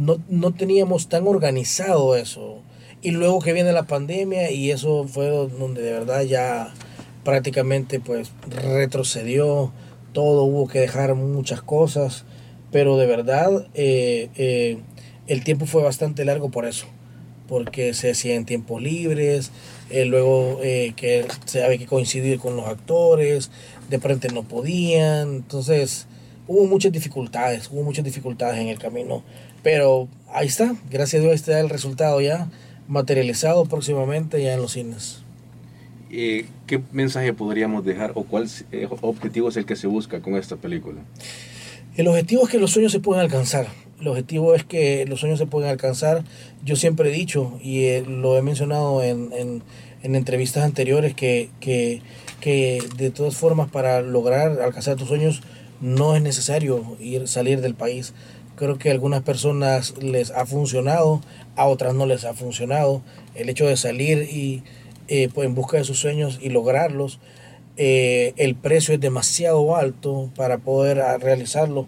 no, 0.02 0.20
no 0.30 0.52
teníamos 0.52 1.10
tan 1.10 1.28
organizado 1.28 2.16
eso. 2.16 2.60
Y 3.04 3.12
luego 3.12 3.40
que 3.40 3.54
viene 3.54 3.72
la 3.72 3.84
pandemia 3.84 4.52
y 4.52 4.72
eso 4.72 5.08
fue 5.08 5.28
donde 5.28 5.82
de 5.82 5.92
verdad 5.92 6.22
ya 6.24 6.74
prácticamente 7.24 8.00
pues 8.00 8.32
retrocedió, 8.48 9.72
todo 10.14 10.44
hubo 10.44 10.68
que 10.68 10.80
dejar 10.80 11.16
muchas 11.16 11.62
cosas, 11.62 12.26
pero 12.72 12.98
de 12.98 13.06
verdad 13.06 13.68
eh, 13.74 14.30
eh, 14.36 14.80
el 15.28 15.44
tiempo 15.44 15.66
fue 15.66 15.84
bastante 15.84 16.26
largo 16.26 16.50
por 16.50 16.66
eso, 16.66 16.88
porque 17.48 17.94
se 17.94 18.12
hacía 18.12 18.36
en 18.36 18.46
tiempos 18.46 18.82
libres, 18.82 19.52
eh, 19.90 20.06
luego 20.06 20.60
que 20.62 21.26
se 21.46 21.64
había 21.64 21.78
que 21.78 21.86
coincidir 21.86 22.40
con 22.40 22.56
los 22.56 22.68
actores, 22.68 23.52
de 23.90 24.00
frente 24.00 24.30
no 24.30 24.44
podían, 24.44 25.36
entonces 25.36 26.08
hubo 26.48 26.66
muchas 26.66 26.92
dificultades, 26.92 27.70
hubo 27.72 27.84
muchas 27.84 28.06
dificultades 28.06 28.60
en 28.60 28.68
el 28.68 28.80
camino, 28.80 29.24
pero 29.64 30.08
ahí 30.34 30.48
está, 30.48 30.76
gracias 30.90 31.20
a 31.20 31.24
Dios 31.24 31.32
ahí 31.32 31.36
está 31.36 31.60
el 31.60 31.70
resultado 31.70 32.22
ya 32.22 32.50
materializado 32.88 33.66
próximamente 33.66 34.42
ya 34.44 34.54
en 34.54 34.62
los 34.62 34.74
cines. 34.74 35.24
Eh, 36.10 36.46
¿Qué 36.68 36.82
mensaje 36.92 37.32
podríamos 37.34 37.86
dejar 37.86 38.12
o 38.16 38.24
cuál 38.24 38.50
eh, 38.72 38.88
objetivo 39.02 39.48
es 39.48 39.56
el 39.56 39.66
que 39.66 39.78
se 39.78 39.88
busca 39.88 40.22
con 40.22 40.36
esta 40.36 40.58
película? 40.58 41.02
El 41.96 42.08
objetivo 42.08 42.44
es 42.44 42.50
que 42.50 42.60
los 42.60 42.72
sueños 42.72 42.92
se 42.92 43.00
puedan 43.00 43.24
alcanzar. 43.24 43.68
El 44.02 44.08
objetivo 44.10 44.56
es 44.56 44.64
que 44.66 45.06
los 45.06 45.22
sueños 45.22 45.40
se 45.40 45.46
puedan 45.46 45.70
alcanzar. 45.70 46.24
Yo 46.66 46.76
siempre 46.76 47.10
he 47.10 47.14
dicho, 47.14 47.60
y 47.62 47.86
eh, 47.86 48.04
lo 48.06 48.38
he 48.38 48.42
mencionado 48.42 49.04
en, 49.04 49.32
en, 49.32 49.64
en 50.04 50.16
entrevistas 50.16 50.64
anteriores, 50.64 51.14
que, 51.14 51.50
que, 51.62 52.02
que, 52.42 52.84
de 52.98 53.12
todas 53.12 53.36
formas 53.36 53.70
para 53.70 54.02
lograr 54.02 54.60
alcanzar 54.62 54.98
tus 54.98 55.08
sueños 55.08 55.42
no 55.80 56.16
es 56.16 56.22
necesario 56.22 56.98
ir 57.00 57.28
salir 57.28 57.62
del 57.62 57.76
país. 57.76 58.14
Creo 58.56 58.78
que 58.78 58.90
a 58.90 58.92
algunas 58.92 59.24
personas 59.24 59.96
les 60.02 60.32
ha 60.32 60.46
funcionado, 60.46 61.22
a 61.56 61.68
otras 61.68 61.94
no 61.94 62.06
les 62.06 62.26
ha 62.26 62.34
funcionado. 62.34 63.02
El 63.36 63.50
hecho 63.50 63.66
de 63.66 63.78
salir 63.78 64.30
y 64.32 64.64
eh, 65.08 65.30
pues, 65.34 65.48
en 65.48 65.56
busca 65.56 65.78
de 65.78 65.84
sus 65.84 66.00
sueños 66.00 66.40
y 66.42 66.50
lograrlos, 66.50 67.20
eh, 67.78 68.34
el 68.38 68.56
precio 68.56 68.94
es 68.94 69.00
demasiado 69.00 69.76
alto 69.76 70.30
para 70.36 70.60
poder 70.60 71.02
ah, 71.02 71.18
realizarlo. 71.18 71.88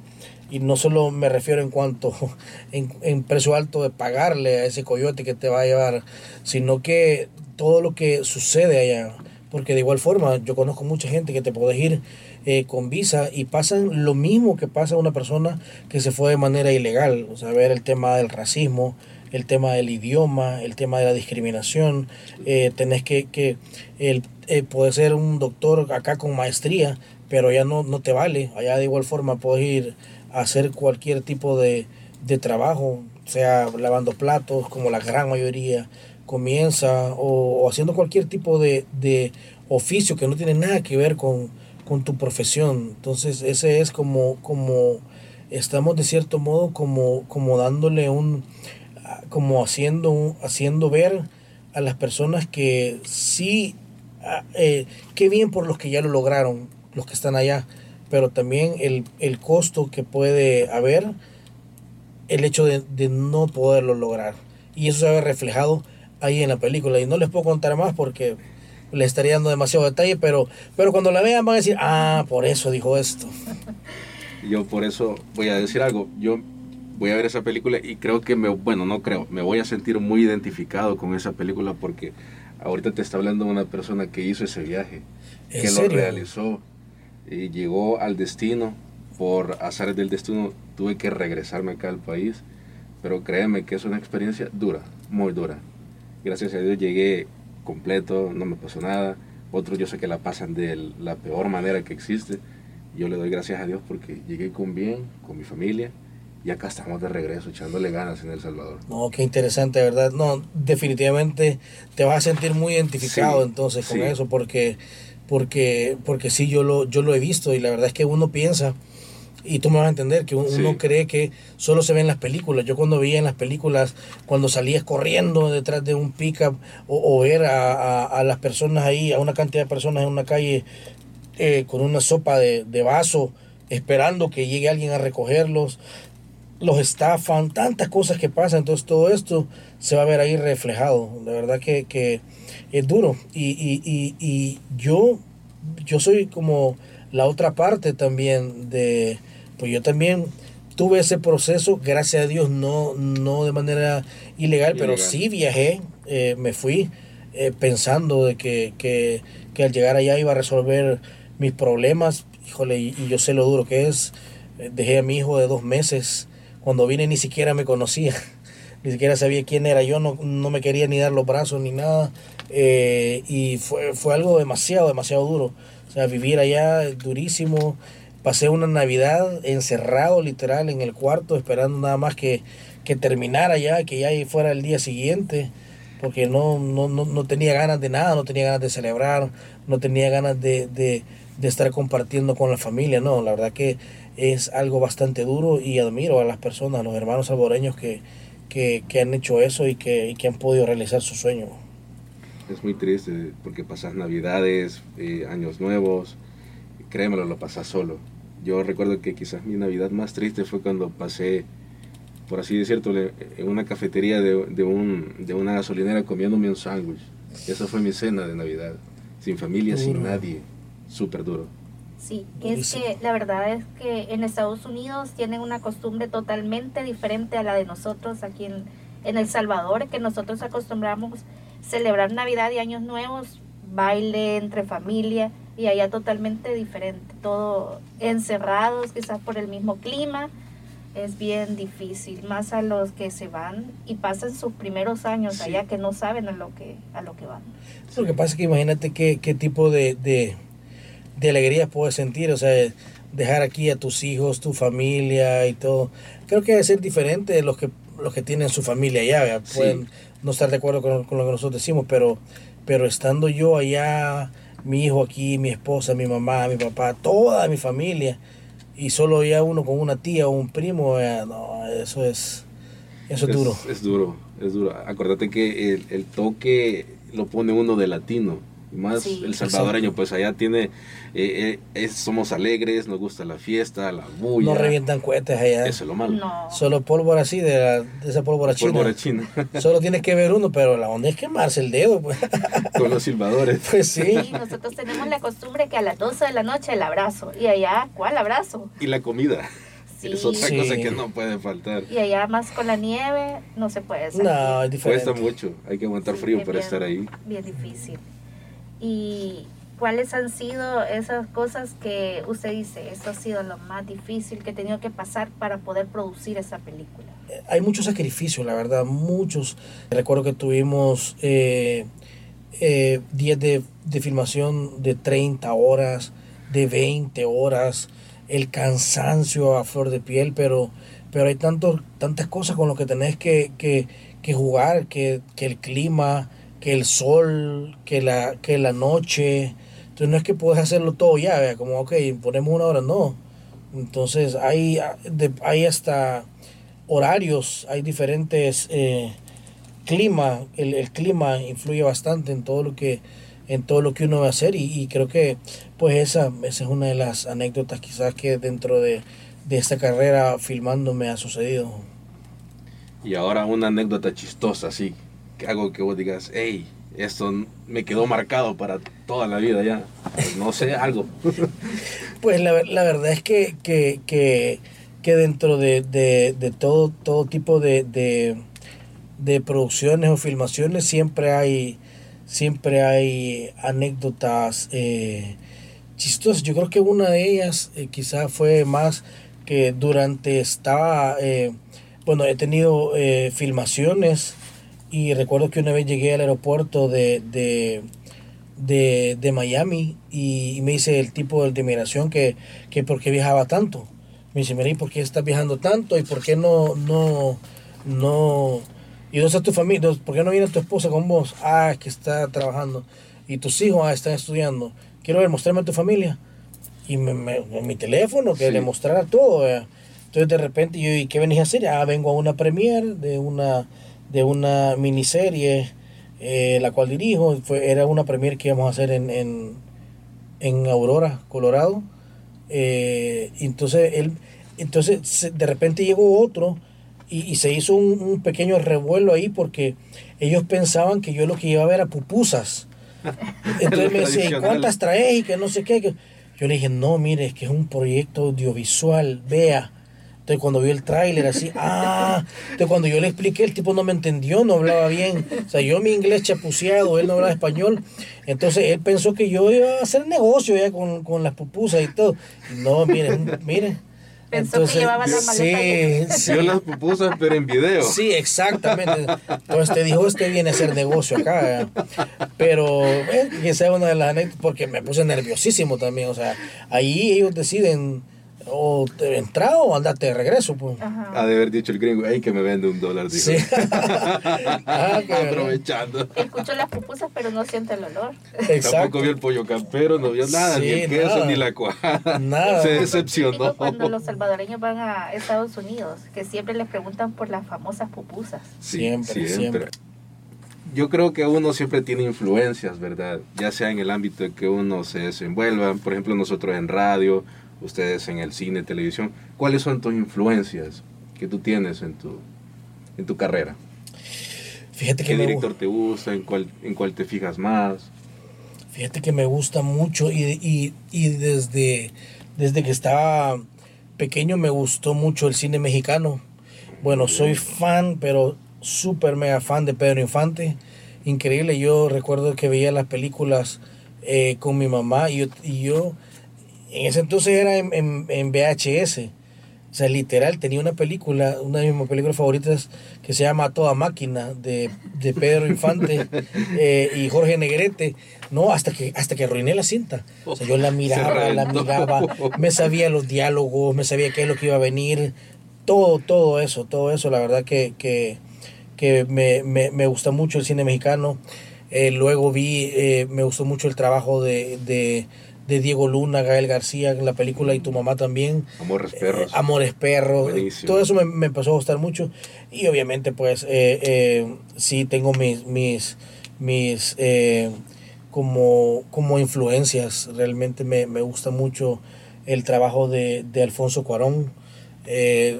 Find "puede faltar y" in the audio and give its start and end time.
301.10-301.98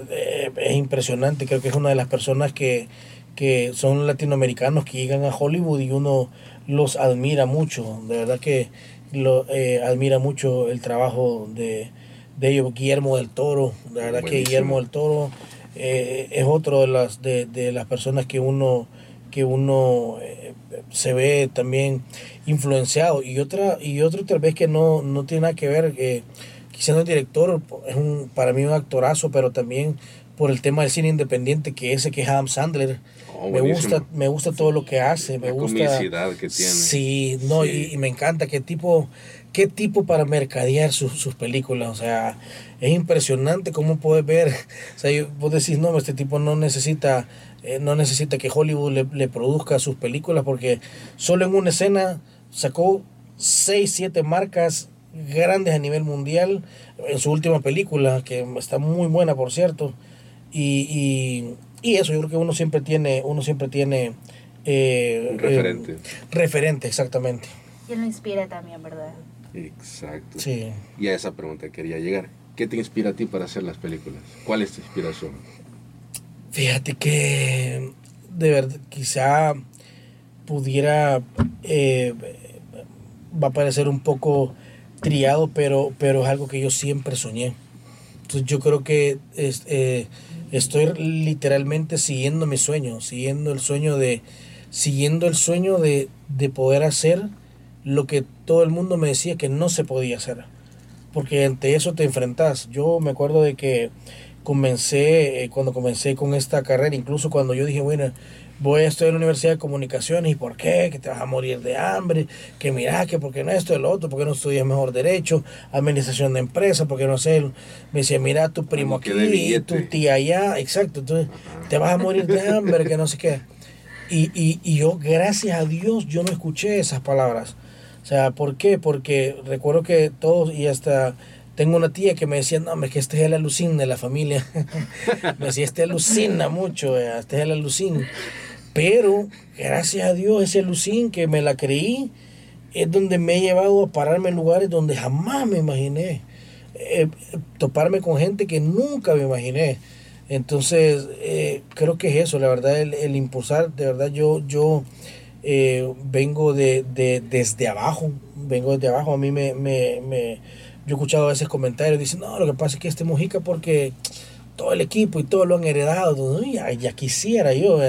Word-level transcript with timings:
impresionante, 0.72 1.46
creo 1.46 1.62
que 1.62 1.68
es 1.68 1.76
una 1.76 1.90
de 1.90 1.96
las 1.96 2.08
personas 2.08 2.54
que, 2.54 2.88
que 3.36 3.72
son 3.74 4.08
latinoamericanos 4.08 4.86
que 4.86 4.98
llegan 4.98 5.26
a 5.26 5.36
Hollywood 5.36 5.82
y 5.82 5.92
uno 5.92 6.30
los 6.66 6.96
admira 6.96 7.46
mucho. 7.46 8.02
De 8.08 8.18
verdad 8.20 8.40
que 8.40 8.70
lo 9.14 9.46
eh, 9.50 9.82
admira 9.84 10.20
mucho 10.20 10.70
el 10.70 10.82
trabajo 10.82 11.48
de, 11.54 11.92
de 12.38 12.50
ellos. 12.50 12.74
Guillermo 12.74 13.18
del 13.18 13.30
Toro, 13.30 13.74
la 13.94 14.06
verdad 14.06 14.24
que. 14.24 14.40
Guillermo 14.40 14.78
del 14.78 14.90
Toro 14.90 15.32
eh, 15.76 16.28
es 16.32 16.46
otro 16.46 16.82
de 16.82 16.88
las 16.88 17.22
de, 17.22 17.46
de 17.46 17.72
las 17.72 17.86
personas 17.86 18.26
que 18.26 18.40
uno 18.40 18.88
que 19.32 19.44
uno 19.44 20.20
eh, 20.22 20.54
se 20.92 21.14
ve 21.14 21.50
también 21.52 22.04
influenciado 22.46 23.24
y 23.24 23.40
otra 23.40 23.80
y 23.82 24.02
otro 24.02 24.24
tal 24.26 24.38
vez 24.38 24.54
que 24.54 24.68
no, 24.68 25.02
no 25.02 25.26
tiene 25.26 25.42
nada 25.42 25.54
que 25.56 25.68
ver 25.68 25.96
eh, 25.98 26.22
quizás 26.72 26.94
no 26.96 27.02
es 27.02 27.08
director 27.08 27.60
es 27.88 27.96
un 27.96 28.30
para 28.36 28.54
mí 28.54 28.64
un 28.64 28.74
actorazo 28.74 29.32
pero 29.32 29.52
también 29.52 29.98
por 30.38 30.52
el 30.52 30.62
tema 30.62 30.84
del 30.84 30.92
cine 30.92 31.08
independiente 31.08 31.74
que 31.74 31.94
ese 31.94 32.12
que 32.12 32.22
es 32.22 32.30
Adam 32.30 32.48
Sandler 32.48 33.00
Oh, 33.46 33.50
me 33.50 33.62
gusta 33.62 34.06
me 34.14 34.28
gusta 34.28 34.52
todo 34.52 34.72
lo 34.72 34.86
que 34.86 35.02
hace 35.02 35.38
me 35.38 35.48
La 35.48 35.54
gusta 35.54 35.86
comicidad 35.86 36.30
que 36.32 36.48
tiene. 36.50 36.72
sí 36.72 37.38
no 37.44 37.64
Sí. 37.64 37.90
Y, 37.92 37.94
y 37.94 37.98
me 37.98 38.08
encanta 38.08 38.48
qué 38.48 38.60
tipo 38.60 39.10
qué 39.52 39.68
tipo 39.68 40.06
para 40.06 40.26
mercadear 40.26 40.92
sus, 40.92 41.14
sus 41.14 41.36
películas 41.36 41.90
o 41.90 41.96
sea 41.96 42.38
es 42.82 42.92
impresionante 42.92 43.72
cómo 43.72 43.98
puedes 43.98 44.26
ver 44.26 44.48
o 44.96 45.00
sea 45.00 45.28
vos 45.40 45.52
decís 45.52 45.78
no 45.80 45.98
este 45.98 46.14
tipo 46.14 46.40
no 46.40 46.56
necesita 46.56 47.28
eh, 47.64 47.80
no 47.80 47.96
necesita 47.96 48.38
que 48.38 48.50
Hollywood 48.54 48.92
le, 48.92 49.04
le 49.14 49.28
produzca 49.28 49.80
sus 49.80 49.96
películas 49.96 50.44
porque 50.44 50.80
solo 51.18 51.46
en 51.46 51.54
una 51.56 51.70
escena 51.70 52.22
sacó 52.50 53.02
seis 53.38 53.94
siete 53.94 54.24
marcas 54.24 54.90
grandes 55.34 55.74
a 55.76 55.80
nivel 55.80 56.04
mundial 56.04 56.64
en 57.08 57.20
su 57.20 57.32
última 57.32 57.60
película 57.62 58.24
que 58.24 58.46
está 58.58 58.80
muy 58.80 59.08
buena 59.08 59.36
por 59.36 59.52
cierto 59.52 59.94
y, 60.52 60.88
y, 60.90 61.56
y 61.84 61.96
eso 61.98 62.12
yo 62.14 62.20
creo 62.20 62.30
que 62.32 62.38
uno 62.38 62.54
siempre 62.54 62.82
tiene 62.82 63.22
uno 63.24 63.42
siempre 63.44 63.68
tiene 63.68 64.14
eh, 64.66 65.28
Un 65.34 65.38
referente. 65.40 65.92
eh, 65.92 65.98
referente 66.32 66.88
exactamente 66.88 67.48
Y 67.88 67.94
él 67.94 68.00
lo 68.00 68.06
inspira 68.08 68.48
también, 68.48 68.82
¿verdad? 68.82 69.14
Exacto. 69.54 70.40
sí 70.40 70.72
Y 70.98 71.08
a 71.10 71.14
esa 71.14 71.34
pregunta 71.34 71.70
quería 71.70 72.00
llegar. 72.00 72.30
¿Qué 72.56 72.66
te 72.68 72.78
inspira 72.78 73.12
a 73.12 73.14
ti 73.14 73.26
para 73.26 73.46
hacer 73.46 73.64
las 73.64 73.78
películas? 73.78 74.22
¿Cuál 74.46 74.62
es 74.62 74.72
tu 74.72 74.82
inspiración? 74.82 75.32
Fíjate 76.52 76.94
que 76.94 77.92
de 78.30 78.50
verdad 78.52 78.78
quizá 78.90 79.54
pudiera 80.46 81.22
eh, 81.64 82.14
va 83.42 83.48
a 83.48 83.52
parecer 83.52 83.88
un 83.90 84.00
poco 84.02 84.54
triado, 85.02 85.48
pero, 85.50 85.92
pero 85.98 86.24
es 86.24 86.30
algo 86.30 86.48
que 86.48 86.60
yo 86.62 86.70
siempre 86.70 87.16
soñé. 87.16 87.54
Entonces 88.22 88.44
yo 88.46 88.60
creo 88.60 88.84
que 88.84 89.18
es, 89.36 89.64
eh, 89.68 90.08
estoy 90.58 90.94
literalmente 90.94 91.98
siguiendo 91.98 92.46
mi 92.46 92.58
sueño, 92.58 93.02
siguiendo 93.02 93.52
el 93.52 93.60
sueño 93.60 93.98
de 93.98 94.22
siguiendo 94.70 95.28
el 95.28 95.36
sueño 95.36 95.78
de, 95.78 96.10
de 96.30 96.50
poder 96.50 96.84
hacer 96.84 97.30
lo 97.84 98.08
que 98.08 98.24
todo 98.46 98.64
el 98.64 98.70
mundo 98.70 98.98
me 98.98 99.10
decía 99.10 99.36
que 99.36 99.50
no 99.50 99.70
se 99.70 99.84
podía 99.84 100.18
hacer. 100.18 100.46
Porque 101.12 101.46
ante 101.46 101.76
eso 101.76 101.94
te 101.94 102.04
enfrentas. 102.04 102.70
Yo 102.72 103.00
me 103.00 103.12
acuerdo 103.12 103.44
de 103.44 103.54
que 103.54 103.92
comencé, 104.44 105.44
eh, 105.44 105.50
cuando 105.50 105.74
comencé 105.74 106.16
con 106.16 106.34
esta 106.34 106.64
carrera, 106.64 106.96
incluso 106.96 107.30
cuando 107.30 107.54
yo 107.54 107.66
dije, 107.66 107.82
bueno, 107.82 108.12
voy 108.60 108.84
a 108.84 108.88
estudiar 108.88 109.10
en 109.10 109.16
la 109.16 109.18
Universidad 109.18 109.54
de 109.54 109.58
Comunicaciones, 109.58 110.32
¿y 110.32 110.36
por 110.36 110.56
qué? 110.56 110.90
Que 110.92 111.00
te 111.00 111.10
vas 111.10 111.22
a 111.22 111.26
morir 111.26 111.60
de 111.60 111.78
hambre, 111.78 112.28
que 112.60 112.72
mira, 112.72 113.06
que 113.06 113.20
por 113.20 113.34
qué 113.34 113.44
no 113.44 113.52
esto, 113.52 113.76
el 113.76 113.86
otro, 113.86 114.10
por 114.10 114.20
qué 114.20 114.26
no 114.26 114.34
estudias 114.34 114.66
mejor 114.66 114.92
Derecho, 114.92 115.44
Administración 115.72 116.34
de 116.34 116.40
Empresas, 116.40 116.88
por 116.88 116.98
qué 116.98 117.08
no 117.08 117.18
sé. 117.18 117.42
Me 117.92 118.02
decía, 118.02 118.20
mira, 118.20 118.50
tu 118.50 118.66
primo 118.66 119.00
que 119.00 119.12
aquí, 119.12 119.60
tu 119.62 119.82
tía 119.88 120.16
allá, 120.16 120.60
exacto, 120.60 121.02
entonces 121.02 121.28
te 121.70 121.78
vas 121.78 121.94
a 121.94 121.98
morir 121.98 122.26
de 122.26 122.48
hambre, 122.56 122.86
que 122.86 122.98
no 122.98 123.08
sé 123.08 123.18
qué. 123.18 123.42
Y, 124.10 124.32
y, 124.34 124.60
y 124.64 124.78
yo, 124.78 124.98
gracias 124.98 125.60
a 125.60 125.66
Dios, 125.66 126.08
yo 126.08 126.24
no 126.24 126.32
escuché 126.32 126.80
esas 126.80 127.00
palabras. 127.00 127.56
O 128.04 128.06
sea, 128.06 128.32
¿por 128.32 128.58
qué? 128.58 128.78
Porque 128.78 129.36
recuerdo 129.46 129.82
que 129.82 130.12
todos, 130.12 130.54
y 130.54 130.68
hasta 130.68 131.16
tengo 131.56 131.78
una 131.78 131.94
tía 131.94 132.16
que 132.16 132.26
me 132.28 132.38
decía, 132.38 132.60
no, 132.60 132.82
es 132.84 132.92
que 132.92 133.00
este 133.00 133.18
es 133.18 133.24
el 133.24 133.34
alucín 133.34 133.78
de 133.78 133.86
la 133.86 133.98
familia. 133.98 134.46
me 135.40 135.48
decía, 135.48 135.66
este 135.66 135.84
alucina 135.84 136.50
mucho, 136.50 136.98
eh, 137.00 137.20
este 137.20 137.38
es 137.38 137.42
el 137.44 137.52
alucín. 137.52 138.02
Pero, 138.74 139.28
gracias 139.58 140.08
a 140.10 140.14
Dios, 140.14 140.42
ese 140.44 140.60
alucín 140.60 141.12
que 141.12 141.28
me 141.28 141.42
la 141.42 141.56
creí, 141.56 142.12
es 142.74 142.90
donde 142.90 143.20
me 143.20 143.36
he 143.38 143.42
llevado 143.42 143.84
a 143.84 143.92
pararme 143.92 144.30
en 144.30 144.36
lugares 144.36 144.70
donde 144.70 144.96
jamás 144.96 145.46
me 145.46 145.60
imaginé. 145.60 146.22
Eh, 146.76 147.08
toparme 147.60 148.02
con 148.02 148.18
gente 148.18 148.48
que 148.48 148.60
nunca 148.60 149.14
me 149.14 149.24
imaginé. 149.24 149.78
Entonces, 150.28 151.08
eh, 151.22 151.62
creo 151.76 152.00
que 152.00 152.08
es 152.08 152.16
eso, 152.30 152.40
la 152.40 152.48
verdad, 152.48 152.82
el, 152.82 152.96
el 152.96 153.16
impulsar, 153.16 153.72
de 153.76 153.86
verdad, 153.86 154.08
yo, 154.08 154.42
yo 154.48 154.84
vengo 156.06 156.54
de, 156.54 156.84
de- 156.96 157.22
desde 157.22 157.68
abajo, 157.68 158.12
vengo 158.36 158.72
desde 158.76 158.88
abajo, 158.88 159.14
a 159.14 159.18
mí 159.18 159.32
me, 159.32 159.54
me, 159.54 160.40
yo 160.86 160.90
he 160.90 160.94
escuchado 160.94 161.26
a 161.26 161.30
veces 161.30 161.48
comentarios, 161.48 162.00
dicen, 162.00 162.20
no, 162.20 162.40
lo 162.40 162.46
que 162.46 162.54
pasa 162.54 162.76
es 162.76 162.82
que 162.82 162.88
este 162.88 163.04
Mujica 163.04 163.40
porque 163.40 163.94
todo 164.56 164.74
el 164.74 164.82
equipo 164.82 165.20
y 165.20 165.24
todo 165.24 165.46
lo 165.46 165.56
han 165.56 165.64
heredado. 165.64 166.42
Ya, 166.44 166.72
ya, 166.72 166.94
quisiera 166.94 167.54
yo, 167.54 167.80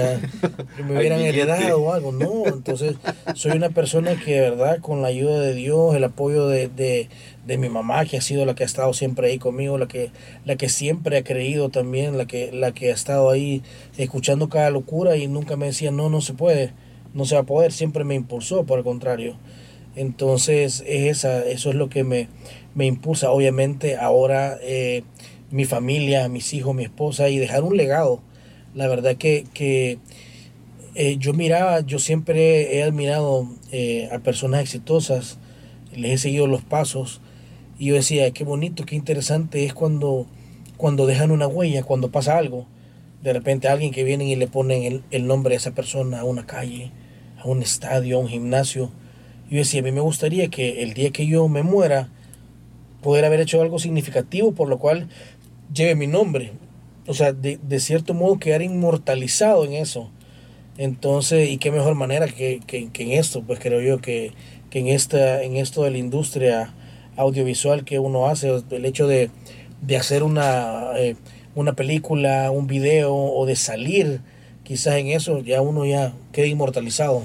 que 0.75 0.83
me 0.83 0.93
hubieran 0.97 1.21
heredado 1.21 1.81
o 1.81 1.91
algo. 1.91 2.11
No, 2.11 2.45
entonces 2.47 2.95
soy 3.35 3.51
una 3.53 3.69
persona 3.69 4.15
que 4.15 4.33
de 4.33 4.49
verdad 4.51 4.79
con 4.79 5.01
la 5.01 5.09
ayuda 5.09 5.39
de 5.39 5.53
Dios, 5.53 5.95
el 5.95 6.03
apoyo 6.03 6.47
de, 6.47 6.67
de, 6.67 7.09
de, 7.45 7.57
mi 7.57 7.69
mamá, 7.69 8.05
que 8.05 8.17
ha 8.17 8.21
sido 8.21 8.45
la 8.45 8.55
que 8.55 8.63
ha 8.63 8.65
estado 8.65 8.93
siempre 8.93 9.27
ahí 9.27 9.37
conmigo, 9.37 9.77
la 9.77 9.87
que, 9.87 10.11
la 10.45 10.55
que 10.55 10.69
siempre 10.69 11.17
ha 11.17 11.23
creído 11.23 11.69
también, 11.69 12.17
la 12.17 12.25
que, 12.25 12.51
la 12.51 12.71
que 12.71 12.91
ha 12.91 12.93
estado 12.93 13.29
ahí 13.29 13.61
escuchando 13.97 14.49
cada 14.49 14.69
locura 14.69 15.17
y 15.17 15.27
nunca 15.27 15.55
me 15.55 15.67
decía, 15.67 15.91
no, 15.91 16.09
no 16.09 16.21
se 16.21 16.33
puede, 16.33 16.73
no 17.13 17.25
se 17.25 17.35
va 17.35 17.41
a 17.41 17.45
poder, 17.45 17.71
siempre 17.71 18.03
me 18.03 18.15
impulsó, 18.15 18.65
por 18.65 18.79
el 18.79 18.83
contrario. 18.83 19.37
Entonces, 19.95 20.83
es 20.85 21.05
esa, 21.05 21.45
eso 21.45 21.69
es 21.69 21.75
lo 21.75 21.87
que 21.87 22.03
me, 22.03 22.27
me 22.75 22.85
impulsa. 22.85 23.31
Obviamente, 23.31 23.97
ahora... 23.97 24.57
Eh, 24.61 25.03
mi 25.51 25.65
familia, 25.65 26.27
mis 26.27 26.53
hijos, 26.53 26.75
mi 26.75 26.83
esposa 26.83 27.29
y 27.29 27.37
dejar 27.37 27.63
un 27.63 27.77
legado. 27.77 28.21
La 28.73 28.87
verdad 28.87 29.15
que, 29.15 29.45
que 29.53 29.99
eh, 30.95 31.17
yo 31.17 31.33
miraba, 31.33 31.79
yo 31.81 31.99
siempre 31.99 32.77
he 32.77 32.83
admirado 32.83 33.47
eh, 33.71 34.09
a 34.11 34.19
personas 34.19 34.61
exitosas, 34.61 35.37
les 35.95 36.11
he 36.11 36.17
seguido 36.17 36.47
los 36.47 36.61
pasos 36.61 37.21
y 37.79 37.87
yo 37.87 37.95
decía, 37.95 38.29
qué 38.31 38.43
bonito, 38.43 38.85
qué 38.85 38.95
interesante 38.95 39.63
es 39.63 39.73
cuando, 39.73 40.25
cuando 40.77 41.05
dejan 41.05 41.31
una 41.31 41.47
huella, 41.47 41.83
cuando 41.83 42.11
pasa 42.11 42.37
algo. 42.37 42.67
De 43.23 43.33
repente 43.33 43.67
alguien 43.67 43.91
que 43.91 44.03
viene 44.03 44.25
y 44.25 44.35
le 44.35 44.47
ponen 44.47 44.83
el, 44.83 45.03
el 45.09 45.25
nombre 45.25 45.51
de 45.51 45.57
esa 45.57 45.71
persona 45.71 46.19
a 46.19 46.25
una 46.25 46.45
calle, 46.45 46.91
a 47.41 47.47
un 47.47 47.61
estadio, 47.61 48.17
a 48.17 48.19
un 48.19 48.27
gimnasio. 48.27 48.91
Yo 49.49 49.59
decía, 49.59 49.79
a 49.79 49.83
mí 49.83 49.91
me 49.91 50.01
gustaría 50.01 50.49
que 50.49 50.83
el 50.83 50.93
día 50.93 51.11
que 51.11 51.25
yo 51.27 51.47
me 51.47 51.63
muera, 51.63 52.09
poder 53.05 53.23
haber 53.23 53.39
hecho 53.39 53.61
algo 53.61 53.77
significativo 53.77 54.53
por 54.53 54.67
lo 54.67 54.79
cual 54.79 55.09
lleve 55.71 55.93
mi 55.93 56.07
nombre. 56.07 56.53
O 57.05 57.13
sea, 57.13 57.33
de, 57.33 57.59
de 57.61 57.79
cierto 57.79 58.15
modo 58.15 58.39
quedar 58.39 58.63
inmortalizado 58.63 59.63
en 59.63 59.73
eso. 59.73 60.09
Entonces, 60.79 61.51
y 61.51 61.59
qué 61.59 61.69
mejor 61.69 61.93
manera 61.93 62.27
que, 62.27 62.61
que, 62.65 62.89
que 62.89 63.03
en 63.03 63.11
esto, 63.11 63.43
pues 63.43 63.59
creo 63.59 63.79
yo 63.79 64.01
que, 64.01 64.33
que, 64.71 64.79
en, 64.79 64.87
esta, 64.87 65.43
en 65.43 65.55
esto 65.55 65.83
de 65.83 65.91
la 65.91 65.99
industria 65.99 66.73
audiovisual 67.15 67.85
que 67.85 67.99
uno 67.99 68.25
hace, 68.25 68.49
el 68.71 68.85
hecho 68.85 69.05
de, 69.05 69.29
de 69.83 69.97
hacer 69.97 70.23
una, 70.23 70.97
eh, 70.97 71.15
una 71.53 71.73
película, 71.73 72.49
un 72.49 72.65
video 72.65 73.13
o 73.13 73.45
de 73.45 73.55
salir 73.55 74.21
quizás 74.63 74.95
en 74.95 75.09
eso, 75.09 75.41
ya 75.41 75.61
uno 75.61 75.85
ya 75.85 76.11
queda 76.31 76.47
inmortalizado. 76.47 77.21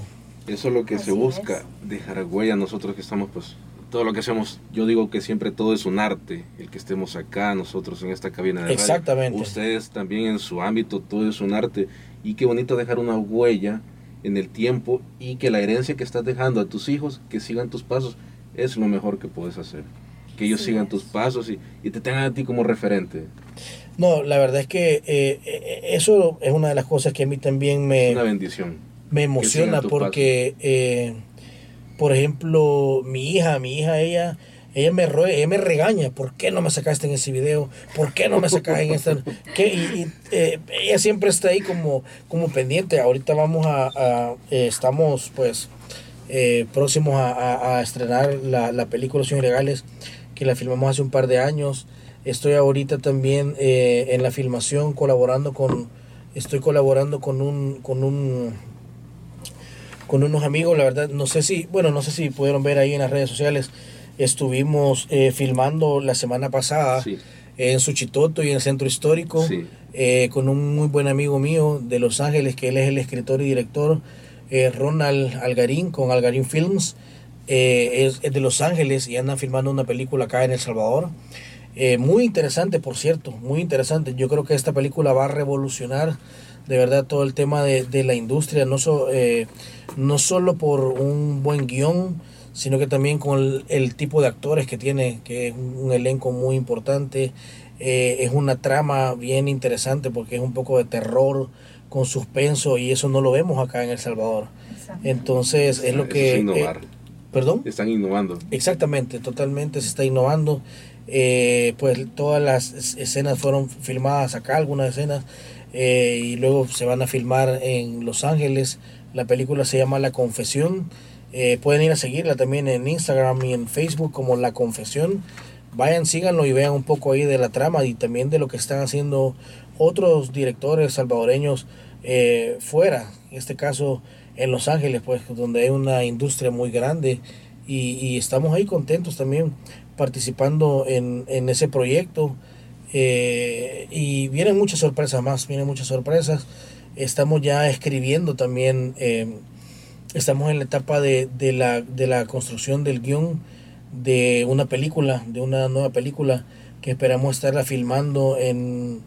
Eso 0.46 0.68
es 0.68 0.74
lo 0.74 0.84
que 0.84 0.96
Así 0.96 1.06
se 1.06 1.12
busca, 1.12 1.56
es. 1.56 1.88
dejar 1.88 2.22
huella 2.24 2.54
nosotros 2.54 2.94
que 2.94 3.00
estamos 3.00 3.30
pues 3.32 3.56
todo 3.90 4.04
lo 4.04 4.12
que 4.12 4.20
hacemos, 4.20 4.60
yo 4.72 4.86
digo 4.86 5.10
que 5.10 5.20
siempre 5.20 5.50
todo 5.50 5.74
es 5.74 5.84
un 5.84 5.98
arte, 5.98 6.44
el 6.58 6.70
que 6.70 6.78
estemos 6.78 7.16
acá, 7.16 7.54
nosotros 7.54 8.02
en 8.02 8.10
esta 8.10 8.30
cabina 8.30 8.60
de 8.60 8.66
radio. 8.68 8.78
Exactamente. 8.78 9.40
Ustedes 9.40 9.90
también 9.90 10.26
en 10.26 10.38
su 10.38 10.62
ámbito, 10.62 11.00
todo 11.00 11.28
es 11.28 11.40
un 11.40 11.52
arte. 11.52 11.88
Y 12.24 12.34
qué 12.34 12.46
bonito 12.46 12.76
dejar 12.76 12.98
una 12.98 13.16
huella 13.18 13.80
en 14.22 14.36
el 14.36 14.48
tiempo 14.48 15.00
y 15.18 15.36
que 15.36 15.50
la 15.50 15.60
herencia 15.60 15.96
que 15.96 16.04
estás 16.04 16.24
dejando 16.24 16.60
a 16.60 16.66
tus 16.66 16.88
hijos, 16.88 17.20
que 17.28 17.40
sigan 17.40 17.68
tus 17.70 17.82
pasos, 17.82 18.16
es 18.54 18.76
lo 18.76 18.86
mejor 18.86 19.18
que 19.18 19.28
puedes 19.28 19.58
hacer. 19.58 19.82
Que 20.36 20.46
ellos 20.46 20.60
Sí 20.60 20.66
sigan 20.66 20.84
es. 20.84 20.90
tus 20.90 21.02
pasos 21.02 21.50
y, 21.50 21.58
y 21.82 21.90
te 21.90 22.00
tengan 22.00 22.24
a 22.24 22.32
ti 22.32 22.44
como 22.44 22.62
referente. 22.62 23.24
No, 23.98 24.22
la 24.22 24.38
verdad 24.38 24.60
es 24.60 24.66
que 24.66 25.02
eh, 25.06 25.80
eso 25.90 26.38
es 26.40 26.52
una 26.52 26.68
de 26.68 26.74
las 26.74 26.86
cosas 26.86 27.12
que 27.12 27.24
a 27.24 27.26
mí 27.26 27.36
también 27.36 27.86
me... 27.86 28.08
Es 28.10 28.12
una 28.14 28.22
bendición. 28.22 28.76
me 29.10 29.24
emociona 29.24 29.82
porque, 29.82 30.54
por 32.00 32.12
ejemplo, 32.16 33.02
mi 33.04 33.30
hija, 33.30 33.58
mi 33.58 33.78
hija, 33.78 34.00
ella, 34.00 34.38
ella 34.74 34.90
me, 34.90 35.04
ella 35.04 35.46
me 35.46 35.58
regaña, 35.58 36.08
¿por 36.10 36.32
qué 36.32 36.50
no 36.50 36.62
me 36.62 36.70
sacaste 36.70 37.06
en 37.06 37.12
ese 37.12 37.30
video? 37.30 37.68
¿Por 37.94 38.14
qué 38.14 38.30
no 38.30 38.40
me 38.40 38.48
sacaste 38.48 38.84
en 38.84 38.94
esta? 38.94 39.18
¿Qué? 39.54 39.66
Y, 39.68 39.78
y, 40.00 40.12
eh, 40.32 40.58
ella 40.82 40.98
siempre 40.98 41.28
está 41.28 41.48
ahí 41.48 41.60
como, 41.60 42.02
como 42.28 42.48
pendiente. 42.48 43.00
Ahorita 43.00 43.34
vamos 43.34 43.66
a, 43.66 43.88
a- 43.94 44.34
eh, 44.50 44.66
estamos 44.66 45.30
pues 45.36 45.68
eh, 46.30 46.64
próximos 46.72 47.16
a, 47.16 47.32
a- 47.32 47.78
a 47.78 47.82
estrenar 47.82 48.32
la, 48.42 48.72
la 48.72 48.86
película 48.86 49.20
Los 49.20 49.32
Ilegales, 49.32 49.84
que 50.34 50.46
la 50.46 50.56
filmamos 50.56 50.88
hace 50.90 51.02
un 51.02 51.10
par 51.10 51.26
de 51.26 51.38
años. 51.38 51.86
Estoy 52.24 52.54
ahorita 52.54 52.96
también 52.96 53.56
en 53.58 54.22
la 54.22 54.30
filmación 54.30 54.94
colaborando 54.94 55.52
con, 55.52 55.88
estoy 56.34 56.60
colaborando 56.60 57.20
con 57.20 57.42
un, 57.42 57.80
con 57.82 58.04
un 58.04 58.54
con 60.10 60.24
unos 60.24 60.42
amigos, 60.42 60.76
la 60.76 60.82
verdad, 60.82 61.08
no 61.08 61.28
sé 61.28 61.40
si, 61.40 61.68
bueno, 61.70 61.92
no 61.92 62.02
sé 62.02 62.10
si 62.10 62.30
pudieron 62.30 62.64
ver 62.64 62.78
ahí 62.78 62.94
en 62.94 62.98
las 62.98 63.10
redes 63.12 63.30
sociales, 63.30 63.70
estuvimos 64.18 65.06
eh, 65.08 65.30
filmando 65.30 66.00
la 66.00 66.16
semana 66.16 66.50
pasada 66.50 67.00
Sí, 67.00 67.16
en 67.56 67.78
Suchitoto 67.78 68.42
y 68.42 68.48
en 68.48 68.56
el 68.56 68.60
centro 68.60 68.88
histórico 68.88 69.46
sí. 69.46 69.68
eh, 69.92 70.28
con 70.32 70.48
un 70.48 70.74
muy 70.74 70.88
buen 70.88 71.06
amigo 71.06 71.38
mío 71.38 71.80
de 71.80 72.00
Los 72.00 72.20
Ángeles, 72.20 72.56
que 72.56 72.70
él 72.70 72.76
es 72.76 72.88
el 72.88 72.98
escritor 72.98 73.40
y 73.40 73.44
director, 73.44 74.00
eh, 74.50 74.70
Ronald 74.70 75.32
Algarín, 75.44 75.92
con 75.92 76.10
Algarín 76.10 76.44
Films, 76.44 76.96
eh, 77.46 78.06
es, 78.06 78.18
es 78.22 78.32
de 78.32 78.40
Los 78.40 78.62
Ángeles 78.62 79.06
y 79.06 79.16
andan 79.16 79.38
filmando 79.38 79.70
una 79.70 79.84
película 79.84 80.24
acá 80.24 80.42
en 80.42 80.50
El 80.50 80.58
Salvador. 80.58 81.10
Eh, 81.76 81.98
muy 81.98 82.24
interesante, 82.24 82.80
por 82.80 82.96
cierto, 82.96 83.30
muy 83.30 83.60
interesante. 83.60 84.16
Yo 84.16 84.28
creo 84.28 84.42
que 84.42 84.54
esta 84.54 84.72
película 84.72 85.12
va 85.12 85.26
a 85.26 85.28
revolucionar 85.28 86.16
de 86.66 86.78
verdad 86.78 87.04
todo 87.04 87.22
el 87.22 87.34
tema 87.34 87.62
de, 87.62 87.84
de 87.84 88.04
la 88.04 88.14
industria, 88.14 88.64
no, 88.64 88.78
so- 88.78 89.08
eh, 89.10 89.46
no 89.96 90.18
solo 90.18 90.56
por 90.56 90.80
un 90.80 91.42
buen 91.42 91.66
guion, 91.66 92.20
sino 92.52 92.78
que 92.78 92.86
también 92.86 93.18
con 93.18 93.38
el, 93.38 93.64
el 93.68 93.94
tipo 93.94 94.20
de 94.20 94.28
actores 94.28 94.66
que 94.66 94.78
tiene, 94.78 95.20
que 95.24 95.48
es 95.48 95.54
un, 95.54 95.92
elenco 95.92 96.32
muy 96.32 96.56
importante. 96.56 97.32
Eh, 97.78 98.18
es 98.20 98.32
una 98.32 98.56
trama 98.56 99.14
bien 99.14 99.48
interesante 99.48 100.10
porque 100.10 100.36
es 100.36 100.42
un 100.42 100.52
poco 100.52 100.76
de 100.78 100.84
terror 100.84 101.48
con 101.88 102.04
suspenso 102.04 102.76
y 102.78 102.90
eso 102.90 103.08
no 103.08 103.20
lo 103.20 103.30
vemos 103.32 103.58
acá 103.58 103.82
en 103.82 103.90
El 103.90 103.98
Salvador. 103.98 104.48
Entonces 105.04 105.82
es 105.82 105.94
lo 105.94 106.02
Eso 106.04 106.12
que... 106.12 106.34
es 106.34 106.40
innovar. 106.40 106.76
eh, 106.78 106.86
¿Perdón? 107.32 107.62
Están 107.64 107.88
innovando. 107.88 108.38
Exactamente, 108.50 109.20
totalmente 109.20 109.80
se 109.80 109.88
está 109.88 110.04
innovando. 110.04 110.62
Eh, 111.06 111.74
pues 111.78 111.98
todas 112.14 112.42
las 112.42 112.72
es- 112.72 112.96
escenas 112.96 113.38
fueron 113.38 113.68
filmadas 113.68 114.34
acá, 114.34 114.56
algunas 114.56 114.90
escenas, 114.90 115.24
eh, 115.72 116.20
y 116.22 116.36
luego 116.36 116.66
se 116.68 116.84
van 116.84 117.02
a 117.02 117.06
filmar 117.06 117.60
en 117.62 118.04
Los 118.04 118.24
Ángeles. 118.24 118.78
La 119.14 119.24
película 119.24 119.64
se 119.64 119.78
llama 119.78 119.98
La 119.98 120.12
Confesión. 120.12 120.90
Eh, 121.32 121.58
pueden 121.62 121.82
ir 121.82 121.92
a 121.92 121.96
seguirla 121.96 122.34
también 122.34 122.66
en 122.68 122.88
Instagram 122.88 123.44
y 123.44 123.52
en 123.52 123.68
Facebook 123.68 124.12
como 124.12 124.36
La 124.36 124.52
Confesión. 124.52 125.22
Vayan, 125.72 126.06
síganlo 126.06 126.46
y 126.46 126.52
vean 126.52 126.72
un 126.72 126.82
poco 126.82 127.12
ahí 127.12 127.22
de 127.22 127.38
la 127.38 127.50
trama 127.50 127.84
y 127.84 127.94
también 127.94 128.30
de 128.30 128.40
lo 128.40 128.48
que 128.48 128.56
están 128.56 128.80
haciendo 128.80 129.36
otros 129.78 130.32
directores 130.32 130.94
salvadoreños 130.94 131.66
eh, 132.02 132.56
fuera. 132.60 133.10
En 133.30 133.38
este 133.38 133.54
caso 133.54 134.02
en 134.36 134.50
Los 134.50 134.66
Ángeles, 134.66 135.02
pues 135.04 135.22
donde 135.28 135.62
hay 135.62 135.68
una 135.70 136.04
industria 136.04 136.50
muy 136.50 136.70
grande 136.70 137.20
y, 137.66 137.92
y 137.92 138.16
estamos 138.16 138.52
ahí 138.52 138.64
contentos 138.64 139.16
también 139.16 139.52
participando 139.96 140.86
en, 140.88 141.24
en 141.28 141.48
ese 141.48 141.68
proyecto. 141.68 142.34
Eh, 142.92 143.86
y 143.90 144.28
vienen 144.28 144.58
muchas 144.58 144.80
sorpresas 144.80 145.22
más, 145.22 145.46
vienen 145.46 145.66
muchas 145.66 145.86
sorpresas. 145.86 146.46
Estamos 146.96 147.40
ya 147.40 147.68
escribiendo 147.68 148.34
también, 148.36 148.94
eh, 148.98 149.36
estamos 150.14 150.50
en 150.50 150.58
la 150.58 150.64
etapa 150.64 151.00
de, 151.00 151.28
de, 151.38 151.52
la, 151.52 151.82
de 151.82 152.06
la 152.06 152.26
construcción 152.26 152.84
del 152.84 153.00
guion 153.00 153.40
de 153.92 154.44
una 154.48 154.66
película, 154.66 155.24
de 155.26 155.40
una 155.40 155.68
nueva 155.68 155.90
película 155.90 156.44
que 156.80 156.90
esperamos 156.92 157.36
estarla 157.36 157.64
filmando 157.64 158.36
en, 158.38 159.00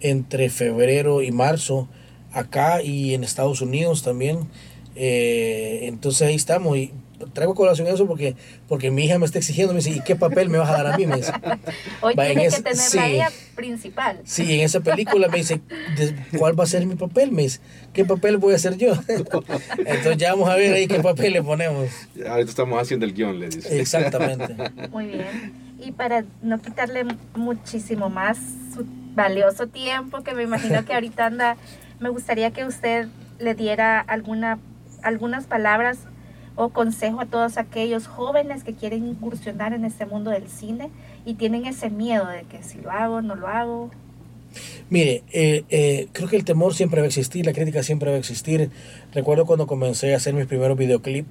entre 0.00 0.50
febrero 0.50 1.22
y 1.22 1.30
marzo, 1.30 1.88
acá 2.32 2.82
y 2.82 3.14
en 3.14 3.24
Estados 3.24 3.60
Unidos 3.60 4.02
también. 4.02 4.48
Eh, 4.96 5.80
entonces 5.84 6.28
ahí 6.28 6.34
estamos 6.34 6.76
y 6.76 6.92
traigo 7.28 7.52
a 7.52 7.56
colación 7.56 7.86
eso 7.88 8.06
porque, 8.06 8.34
porque 8.68 8.90
mi 8.90 9.04
hija 9.04 9.18
me 9.18 9.26
está 9.26 9.38
exigiendo, 9.38 9.72
me 9.74 9.78
dice, 9.80 9.90
¿y 9.90 10.00
qué 10.00 10.16
papel 10.16 10.48
me 10.48 10.58
vas 10.58 10.68
a 10.70 10.72
dar 10.82 10.86
a 10.88 10.96
mí? 10.96 11.06
Me 11.06 11.16
dice. 11.16 11.32
Hoy 12.00 12.14
Va, 12.14 12.26
que 12.26 12.34
tener 12.50 12.76
sí. 12.76 12.96
la 12.96 13.08
guía 13.08 13.28
principal. 13.54 14.20
Sí, 14.24 14.54
en 14.54 14.60
esa 14.60 14.80
película 14.80 15.28
me 15.28 15.38
dice, 15.38 15.60
"¿De- 15.96 16.14
¿cuál 16.38 16.58
va 16.58 16.64
a 16.64 16.66
ser 16.66 16.86
mi 16.86 16.94
papel? 16.94 17.32
Me 17.32 17.42
dice, 17.42 17.60
¿qué 17.92 18.04
papel 18.04 18.36
voy 18.38 18.52
a 18.54 18.56
hacer 18.56 18.76
yo? 18.76 18.92
Entonces 19.08 20.16
ya 20.16 20.32
vamos 20.32 20.48
a 20.48 20.56
ver 20.56 20.72
ahí 20.74 20.86
qué 20.86 21.00
papel 21.00 21.32
le 21.34 21.42
ponemos. 21.42 21.88
Ahorita 22.28 22.50
estamos 22.50 22.80
haciendo 22.80 23.06
el 23.06 23.12
guion, 23.14 23.38
le 23.38 23.48
dice. 23.48 23.80
Exactamente. 23.80 24.56
Muy 24.90 25.06
bien. 25.06 25.70
Y 25.78 25.92
para 25.92 26.24
no 26.42 26.60
quitarle 26.60 27.04
muchísimo 27.34 28.10
más 28.10 28.36
su 28.74 28.84
valioso 29.14 29.66
tiempo, 29.66 30.22
que 30.22 30.34
me 30.34 30.42
imagino 30.42 30.84
que 30.84 30.94
ahorita 30.94 31.26
anda, 31.26 31.56
me 31.98 32.08
gustaría 32.10 32.50
que 32.50 32.64
usted 32.64 33.08
le 33.38 33.54
diera 33.54 33.98
alguna, 34.00 34.58
algunas 35.02 35.46
palabras 35.46 35.98
o 36.62 36.68
consejo 36.68 37.20
a 37.22 37.26
todos 37.26 37.56
aquellos 37.56 38.06
jóvenes 38.06 38.64
que 38.64 38.74
quieren 38.74 39.06
incursionar 39.06 39.72
en 39.72 39.86
este 39.86 40.04
mundo 40.04 40.30
del 40.30 40.46
cine 40.46 40.90
y 41.24 41.34
tienen 41.34 41.64
ese 41.64 41.88
miedo 41.88 42.26
de 42.26 42.42
que 42.42 42.62
si 42.62 42.78
lo 42.78 42.90
hago, 42.90 43.22
no 43.22 43.34
lo 43.34 43.48
hago. 43.48 43.90
Mire, 44.90 45.22
eh, 45.32 45.64
eh, 45.70 46.08
creo 46.12 46.28
que 46.28 46.36
el 46.36 46.44
temor 46.44 46.74
siempre 46.74 47.00
va 47.00 47.04
a 47.04 47.08
existir, 47.08 47.46
la 47.46 47.54
crítica 47.54 47.82
siempre 47.82 48.10
va 48.10 48.16
a 48.16 48.18
existir. 48.18 48.70
Recuerdo 49.14 49.46
cuando 49.46 49.66
comencé 49.66 50.12
a 50.12 50.18
hacer 50.18 50.34
mis 50.34 50.46
primeros 50.46 50.76
videoclips 50.76 51.28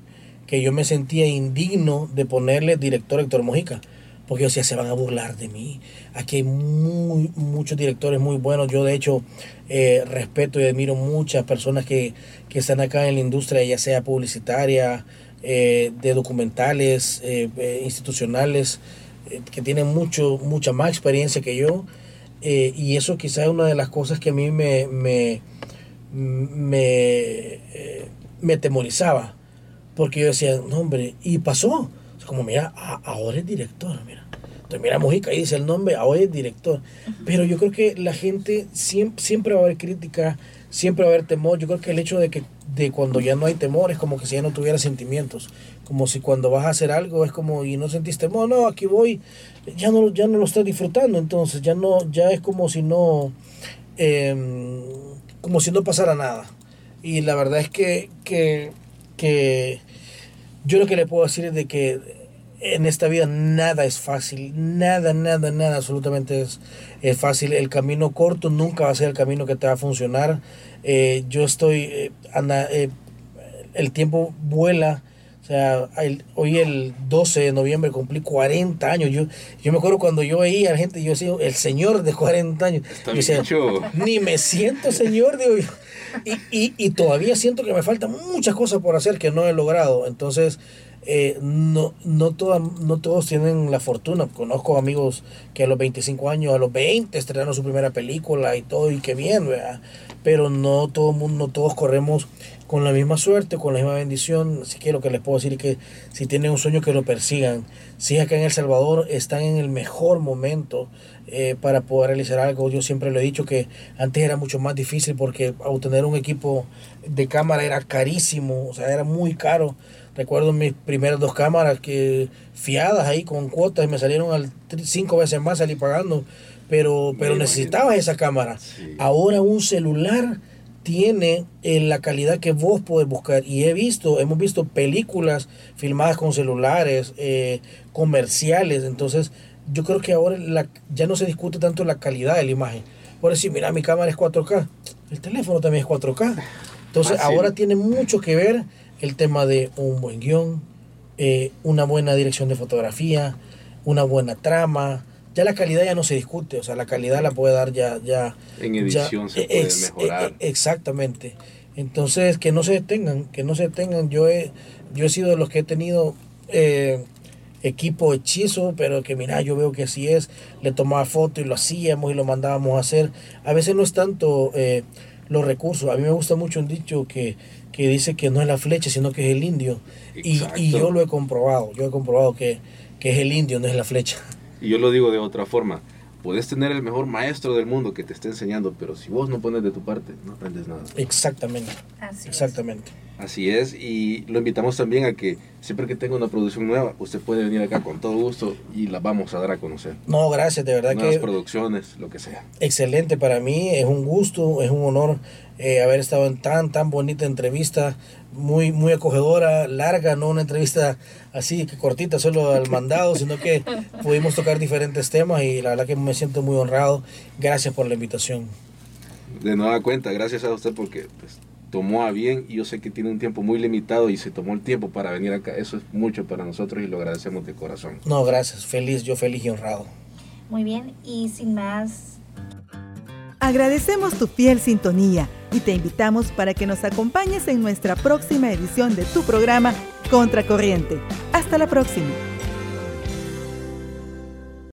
que 0.47 0.63
yo 0.63 0.71
me 0.71 0.83
sentía 0.83 1.27
indigno 1.27 2.09
de 2.11 2.25
ponerle 2.25 2.77
director 2.77 3.19
Héctor 3.19 3.43
Mojica, 3.43 3.81
porque 4.29 4.43
yo 4.43 4.47
decía, 4.49 4.63
se 4.63 4.75
van 4.75 4.85
a 4.85 4.93
burlar 4.93 5.37
de 5.37 5.47
mí. 5.47 5.79
Aquí 6.13 6.35
hay 6.35 6.43
muy, 6.43 7.31
muchos 7.35 7.75
directores 7.75 8.19
muy 8.19 8.37
buenos. 8.37 8.67
Yo, 8.67 8.83
de 8.83 8.93
hecho, 8.93 9.23
eh, 9.69 10.03
respeto 10.05 10.59
y 10.59 10.65
admiro 10.65 10.93
muchas 10.93 11.45
personas 11.45 11.83
que, 11.83 12.13
que, 12.47 12.59
están 12.59 12.79
acá 12.79 13.07
en 13.07 13.15
la 13.15 13.21
industria, 13.21 13.63
ya 13.63 13.79
sea 13.79 14.03
publicitaria, 14.03 15.03
eh, 15.41 15.91
de 15.99 16.13
documentales, 16.13 17.21
eh, 17.23 17.81
institucionales, 17.83 18.79
que 19.51 19.63
tienen 19.63 19.87
mucho, 19.87 20.37
mucha 20.37 20.73
más 20.73 20.89
experiencia 20.89 21.41
que 21.41 21.55
yo. 21.55 21.85
y 22.39 22.97
eso 22.97 23.17
quizás 23.17 23.45
es 23.45 23.49
una 23.49 23.65
de 23.65 23.73
las 23.73 23.89
cosas 23.89 24.19
que 24.19 24.29
a 24.29 24.33
mí 24.33 24.51
me, 24.51 24.85
me, 24.85 25.41
me, 26.13 27.59
me 28.41 28.57
temorizaba. 28.57 29.35
Porque 29.95 30.19
yo 30.19 30.27
decía, 30.27 30.61
no, 30.69 30.81
hombre, 30.81 31.15
y 31.23 31.39
pasó 31.39 31.89
como 32.29 32.43
mira, 32.43 32.71
ahora 33.05 33.39
es 33.39 33.45
director, 33.47 33.99
mira. 34.05 34.23
Entonces 34.53 34.81
mira 34.81 34.99
Mujica, 34.99 35.31
ahí 35.31 35.39
dice 35.39 35.55
el 35.55 35.65
nombre, 35.65 35.95
ahora 35.95 36.19
es 36.19 36.31
director. 36.31 36.79
Pero 37.25 37.43
yo 37.43 37.57
creo 37.57 37.71
que 37.71 37.95
la 37.95 38.13
gente 38.13 38.67
siempre, 38.71 39.23
siempre 39.23 39.55
va 39.55 39.61
a 39.61 39.63
haber 39.63 39.77
crítica, 39.77 40.37
siempre 40.69 41.05
va 41.05 41.09
a 41.09 41.13
haber 41.15 41.25
temor. 41.25 41.57
Yo 41.57 41.65
creo 41.65 41.81
que 41.81 41.89
el 41.89 41.97
hecho 41.97 42.19
de 42.19 42.29
que 42.29 42.43
de 42.75 42.91
cuando 42.91 43.19
ya 43.19 43.35
no 43.35 43.47
hay 43.47 43.55
temor 43.55 43.89
es 43.89 43.97
como 43.97 44.19
que 44.19 44.27
si 44.27 44.35
ya 44.35 44.43
no 44.43 44.51
tuviera 44.51 44.77
sentimientos. 44.77 45.49
Como 45.85 46.05
si 46.05 46.19
cuando 46.19 46.51
vas 46.51 46.67
a 46.67 46.69
hacer 46.69 46.91
algo 46.91 47.25
es 47.25 47.31
como 47.31 47.65
y 47.65 47.77
no 47.77 47.89
sentís 47.89 48.19
temor, 48.19 48.47
no, 48.47 48.67
aquí 48.67 48.85
voy, 48.85 49.21
ya 49.75 49.89
no, 49.89 50.13
ya 50.13 50.27
no 50.27 50.37
lo 50.37 50.45
estás 50.45 50.63
disfrutando. 50.63 51.17
Entonces 51.17 51.63
ya 51.63 51.73
no, 51.73 52.11
ya 52.11 52.29
es 52.29 52.41
como 52.41 52.69
si 52.69 52.83
no, 52.83 53.31
em, 53.97 54.83
como 55.41 55.61
si 55.61 55.71
no 55.71 55.83
pasara 55.83 56.13
nada. 56.13 56.45
Y 57.01 57.21
la 57.21 57.33
verdad 57.33 57.59
es 57.59 57.71
que, 57.71 58.11
que, 58.23 58.69
que 59.17 59.79
yo 60.63 60.77
lo 60.77 60.85
que 60.85 60.95
le 60.95 61.07
puedo 61.07 61.23
decir 61.23 61.45
es 61.45 61.55
de 61.55 61.65
que 61.65 62.18
en 62.61 62.85
esta 62.85 63.07
vida 63.07 63.25
nada 63.25 63.85
es 63.85 63.99
fácil, 63.99 64.51
nada, 64.55 65.13
nada, 65.13 65.51
nada 65.51 65.77
absolutamente 65.77 66.41
es, 66.41 66.59
es, 67.01 67.17
fácil. 67.17 67.53
El 67.53 67.69
camino 67.69 68.11
corto 68.11 68.49
nunca 68.49 68.85
va 68.85 68.91
a 68.91 68.95
ser 68.95 69.09
el 69.09 69.13
camino 69.13 69.45
que 69.45 69.55
te 69.55 69.67
va 69.67 69.73
a 69.73 69.77
funcionar. 69.77 70.41
Eh, 70.83 71.23
yo 71.29 71.43
estoy, 71.43 71.81
eh, 71.83 72.11
anda, 72.33 72.67
eh, 72.69 72.89
el 73.73 73.91
tiempo 73.91 74.33
vuela. 74.43 75.03
O 75.41 75.45
sea, 75.49 75.89
hoy 76.35 76.59
el 76.59 76.93
12 77.07 77.39
de 77.39 77.51
noviembre 77.53 77.89
cumplí 77.89 78.21
40 78.21 78.91
años. 78.91 79.09
Yo, 79.09 79.25
yo 79.63 79.71
me 79.71 79.79
acuerdo 79.79 79.97
cuando 79.97 80.21
yo 80.21 80.39
veía 80.39 80.69
a 80.69 80.73
la 80.73 80.77
gente, 80.77 81.01
yo 81.01 81.11
decía, 81.11 81.31
el 81.39 81.53
señor 81.55 82.03
de 82.03 82.13
40 82.13 82.63
años. 82.63 82.83
Yo 83.07 83.13
decía, 83.13 83.41
ni 83.93 84.19
me 84.19 84.37
siento 84.37 84.91
señor, 84.91 85.39
digo 85.39 85.55
Y, 86.23 86.33
y, 86.51 86.73
y 86.77 86.89
todavía 86.91 87.35
siento 87.35 87.63
que 87.63 87.73
me 87.73 87.81
faltan 87.81 88.11
muchas 88.11 88.53
cosas 88.53 88.79
por 88.79 88.95
hacer 88.95 89.17
que 89.17 89.31
no 89.31 89.47
he 89.47 89.53
logrado. 89.53 90.05
Entonces, 90.05 90.59
eh, 91.05 91.37
no, 91.41 91.93
no, 92.03 92.35
no 92.35 92.97
todos 92.99 93.25
tienen 93.25 93.71
la 93.71 93.79
fortuna. 93.79 94.27
Conozco 94.27 94.77
amigos 94.77 95.23
que 95.53 95.63
a 95.63 95.67
los 95.67 95.77
25 95.77 96.29
años, 96.29 96.53
a 96.53 96.57
los 96.57 96.71
20 96.71 97.17
estrenaron 97.17 97.53
su 97.53 97.63
primera 97.63 97.91
película 97.91 98.55
y 98.55 98.61
todo, 98.61 98.91
y 98.91 98.99
qué 98.99 99.15
bien, 99.15 99.47
¿verdad? 99.47 99.81
Pero 100.23 100.49
no 100.49 100.87
todo 100.89 101.13
mundo, 101.13 101.47
todos 101.47 101.73
corremos 101.75 102.27
con 102.67 102.83
la 102.83 102.91
misma 102.91 103.17
suerte, 103.17 103.57
con 103.57 103.73
la 103.73 103.79
misma 103.79 103.95
bendición. 103.95 104.59
Así 104.61 104.77
que 104.77 104.91
lo 104.91 105.01
que 105.01 105.09
les 105.09 105.21
puedo 105.21 105.37
decir 105.37 105.53
es 105.53 105.57
que 105.57 105.77
si 106.11 106.25
tienen 106.25 106.51
un 106.51 106.57
sueño, 106.57 106.81
que 106.81 106.93
lo 106.93 107.03
persigan. 107.03 107.65
Si 107.97 108.19
acá 108.19 108.35
en 108.35 108.43
El 108.43 108.51
Salvador 108.51 109.07
están 109.09 109.41
en 109.41 109.57
el 109.57 109.69
mejor 109.69 110.19
momento 110.19 110.89
eh, 111.31 111.55
para 111.59 111.81
poder 111.81 112.09
realizar 112.09 112.39
algo. 112.39 112.69
Yo 112.69 112.81
siempre 112.81 113.11
lo 113.11 113.19
he 113.19 113.23
dicho 113.23 113.45
que 113.45 113.67
antes 113.99 114.23
era 114.23 114.35
mucho 114.35 114.57
más 114.57 114.73
difícil 114.73 115.15
porque 115.15 115.53
obtener 115.59 116.05
un 116.05 116.15
equipo 116.15 116.65
de 117.05 117.27
cámara 117.27 117.63
era 117.63 117.81
carísimo, 117.81 118.67
o 118.67 118.73
sea, 118.73 118.91
era 118.91 119.03
muy 119.03 119.35
caro 119.35 119.75
Recuerdo 120.19 120.51
mis 120.51 120.73
primeras 120.73 121.17
dos 121.17 121.33
cámaras 121.33 121.79
que 121.79 122.27
fiadas 122.53 123.07
ahí 123.07 123.23
con 123.23 123.47
cuotas 123.47 123.85
y 123.85 123.87
me 123.87 123.97
salieron 123.97 124.33
al 124.33 124.51
cinco 124.83 125.15
veces 125.15 125.39
más 125.39 125.59
salí 125.59 125.75
pagando, 125.75 126.25
pero, 126.67 127.15
pero 127.17 127.37
necesitabas 127.37 127.95
esa 127.95 128.17
cámara. 128.17 128.59
Ahora 128.97 129.41
un 129.41 129.61
celular 129.61 130.41
tiene 130.83 131.45
eh, 131.63 131.79
la 131.79 131.99
calidad 131.99 132.39
que 132.39 132.51
vos 132.51 132.81
podés 132.81 133.07
buscar. 133.07 133.45
Y 133.45 133.63
he 133.63 133.73
visto, 133.73 134.19
hemos 134.19 134.37
visto 134.37 134.65
películas 134.65 135.47
filmadas 135.77 136.17
con 136.17 136.33
celulares, 136.33 137.13
eh, 137.15 137.61
comerciales, 137.93 138.83
entonces 138.83 139.31
yo 139.71 139.85
creo 139.85 140.01
que 140.01 140.11
ahora 140.11 140.37
la, 140.37 140.67
ya 140.93 141.07
no 141.07 141.15
se 141.15 141.27
discute 141.27 141.59
tanto 141.59 141.85
la 141.85 141.95
calidad 141.95 142.35
de 142.35 142.43
la 142.43 142.51
imagen. 142.51 142.81
Por 143.21 143.31
decir, 143.31 143.53
mira, 143.53 143.71
mi 143.71 143.81
cámara 143.81 144.11
es 144.11 144.17
4K, 144.17 144.67
el 145.11 145.21
teléfono 145.21 145.61
también 145.61 145.85
es 145.85 145.89
4K. 145.89 146.43
Entonces 146.87 147.21
ahora 147.21 147.51
tiene 147.51 147.77
mucho 147.77 148.19
que 148.19 148.35
ver 148.35 148.65
el 149.01 149.15
tema 149.15 149.45
de 149.45 149.69
un 149.75 150.01
buen 150.01 150.19
guion, 150.19 150.61
eh, 151.17 151.51
una 151.63 151.83
buena 151.83 152.15
dirección 152.15 152.49
de 152.49 152.55
fotografía, 152.55 153.37
una 153.85 154.03
buena 154.03 154.35
trama. 154.35 155.05
Ya 155.35 155.43
la 155.43 155.53
calidad 155.53 155.83
ya 155.83 155.95
no 155.95 156.03
se 156.03 156.15
discute, 156.15 156.59
o 156.59 156.63
sea, 156.63 156.75
la 156.75 156.85
calidad 156.85 157.21
la 157.21 157.31
puede 157.31 157.53
dar 157.53 157.71
ya... 157.71 157.99
ya 158.03 158.35
en 158.59 158.75
edición 158.75 159.29
se 159.29 159.43
puede 159.43 159.69
mejorar. 159.81 160.33
E, 160.39 160.49
exactamente. 160.49 161.35
Entonces, 161.75 162.37
que 162.37 162.51
no 162.51 162.63
se 162.63 162.73
detengan, 162.73 163.25
que 163.25 163.43
no 163.43 163.55
se 163.55 163.69
detengan. 163.69 164.09
Yo 164.09 164.27
he, 164.27 164.51
yo 164.93 165.05
he 165.05 165.09
sido 165.09 165.29
de 165.29 165.37
los 165.37 165.49
que 165.49 165.59
he 165.59 165.63
tenido 165.63 166.13
eh, 166.49 167.05
equipo 167.63 168.13
hechizo, 168.13 168.73
pero 168.75 169.01
que 169.01 169.15
mira, 169.15 169.41
yo 169.41 169.55
veo 169.55 169.71
que 169.71 169.83
así 169.83 170.07
es. 170.07 170.29
Le 170.61 170.73
tomaba 170.73 171.05
foto 171.05 171.39
y 171.39 171.45
lo 171.45 171.55
hacíamos 171.55 172.11
y 172.11 172.15
lo 172.15 172.25
mandábamos 172.25 172.75
a 172.75 172.79
hacer. 172.79 173.11
A 173.45 173.53
veces 173.53 173.75
no 173.75 173.83
es 173.83 173.93
tanto 173.93 174.51
eh, 174.55 174.83
los 175.29 175.45
recursos. 175.45 175.89
A 175.89 175.95
mí 175.95 176.01
me 176.01 176.11
gusta 176.11 176.35
mucho 176.35 176.59
un 176.59 176.67
dicho 176.67 177.05
que 177.07 177.37
que 177.79 177.87
dice 177.87 178.15
que 178.15 178.29
no 178.29 178.41
es 178.41 178.47
la 178.47 178.57
flecha, 178.57 178.89
sino 178.89 179.13
que 179.13 179.31
es 179.31 179.37
el 179.37 179.41
indio. 179.41 179.79
Y, 180.13 180.41
y, 180.57 180.69
yo 180.69 180.91
lo 180.91 180.99
he 180.99 181.07
comprobado, 181.07 181.71
yo 181.71 181.85
he 181.85 181.89
comprobado 181.89 182.33
que, 182.33 182.59
que 182.99 183.11
es 183.11 183.19
el 183.19 183.31
indio, 183.31 183.57
no 183.61 183.67
es 183.67 183.75
la 183.75 183.85
flecha. 183.85 184.17
Y 184.59 184.67
yo 184.67 184.79
lo 184.79 184.91
digo 184.91 185.11
de 185.11 185.17
otra 185.17 185.45
forma, 185.45 185.79
puedes 186.21 186.49
tener 186.49 186.73
el 186.73 186.83
mejor 186.83 187.05
maestro 187.05 187.53
del 187.53 187.67
mundo 187.67 187.93
que 187.93 188.03
te 188.03 188.11
esté 188.11 188.27
enseñando, 188.27 188.75
pero 188.77 188.97
si 188.97 189.09
vos 189.09 189.29
no 189.29 189.39
pones 189.39 189.63
de 189.63 189.71
tu 189.71 189.79
parte, 189.79 190.11
no 190.25 190.33
aprendes 190.33 190.67
nada. 190.67 190.83
Exactamente. 190.97 191.71
Así 192.01 192.27
Exactamente. 192.27 192.91
Así 193.19 193.49
es, 193.49 193.73
y 193.73 194.23
lo 194.27 194.39
invitamos 194.39 194.77
también 194.77 195.03
a 195.03 195.11
que 195.11 195.37
siempre 195.59 195.87
que 195.87 195.97
tenga 195.97 196.15
una 196.15 196.29
producción 196.29 196.65
nueva, 196.65 196.95
usted 196.99 197.19
puede 197.19 197.43
venir 197.43 197.61
acá 197.61 197.81
con 197.81 197.99
todo 197.99 198.13
gusto 198.13 198.55
y 198.73 198.87
la 198.87 199.01
vamos 199.01 199.33
a 199.33 199.39
dar 199.39 199.51
a 199.51 199.57
conocer. 199.57 199.95
No, 200.07 200.29
gracias, 200.29 200.65
de 200.65 200.73
verdad 200.73 200.95
Nuevas 200.95 201.17
producciones, 201.17 201.97
lo 201.99 202.09
que 202.09 202.17
sea. 202.17 202.45
Excelente 202.61 203.17
para 203.17 203.41
mí, 203.41 203.75
es 203.75 203.83
un 203.83 204.05
gusto, 204.05 204.61
es 204.61 204.71
un 204.71 204.85
honor 204.85 205.17
eh, 205.57 205.81
haber 205.81 205.99
estado 205.99 206.27
en 206.27 206.37
tan, 206.37 206.71
tan 206.71 206.89
bonita 206.89 207.25
entrevista, 207.25 207.97
muy, 208.31 208.71
muy 208.71 208.93
acogedora, 208.93 209.67
larga, 209.67 210.15
no 210.15 210.29
una 210.29 210.39
entrevista 210.39 210.97
así 211.33 211.65
que 211.65 211.77
cortita, 211.77 212.19
solo 212.19 212.53
al 212.53 212.69
mandado, 212.69 213.15
sino 213.15 213.37
que 213.37 213.63
pudimos 214.01 214.35
tocar 214.35 214.59
diferentes 214.59 215.09
temas 215.09 215.43
y 215.43 215.61
la 215.61 215.71
verdad 215.71 215.85
que 215.85 215.97
me 215.97 216.13
siento 216.13 216.41
muy 216.41 216.55
honrado. 216.55 217.03
Gracias 217.37 217.73
por 217.73 217.85
la 217.85 217.95
invitación. 217.95 218.47
De 219.43 219.57
nueva 219.57 219.81
cuenta, 219.81 220.13
gracias 220.13 220.45
a 220.45 220.53
usted 220.53 220.73
porque 220.73 221.07
pues, 221.19 221.39
tomó 221.69 222.03
a 222.03 222.11
bien 222.11 222.45
y 222.47 222.55
yo 222.55 222.65
sé 222.65 222.79
que 222.79 222.89
tiene 222.89 223.09
un 223.11 223.19
tiempo 223.19 223.41
muy 223.41 223.59
limitado 223.59 224.09
y 224.09 224.17
se 224.17 224.31
tomó 224.31 224.53
el 224.53 224.61
tiempo 224.61 224.89
para 224.89 225.11
venir 225.11 225.33
acá. 225.33 225.55
Eso 225.55 225.77
es 225.77 225.83
mucho 225.91 226.25
para 226.25 226.45
nosotros 226.45 226.83
y 226.83 226.87
lo 226.87 226.97
agradecemos 226.97 227.45
de 227.45 227.53
corazón. 227.53 227.99
No, 228.05 228.23
gracias. 228.23 228.65
Feliz, 228.65 229.03
yo 229.03 229.15
feliz 229.15 229.45
y 229.45 229.49
honrado. 229.49 229.85
Muy 230.49 230.63
bien, 230.63 230.93
y 231.03 231.29
sin 231.29 231.53
más. 231.53 232.17
Agradecemos 233.39 234.15
tu 234.15 234.27
fiel 234.27 234.59
sintonía 234.59 235.29
y 235.51 235.59
te 235.59 235.73
invitamos 235.73 236.31
para 236.31 236.53
que 236.53 236.67
nos 236.67 236.83
acompañes 236.83 237.47
en 237.47 237.61
nuestra 237.61 237.95
próxima 237.95 238.51
edición 238.51 238.95
de 238.95 239.05
tu 239.05 239.23
programa 239.23 239.73
Contracorriente. 240.09 240.99
Hasta 241.31 241.57
la 241.57 241.67
próxima. 241.67 242.28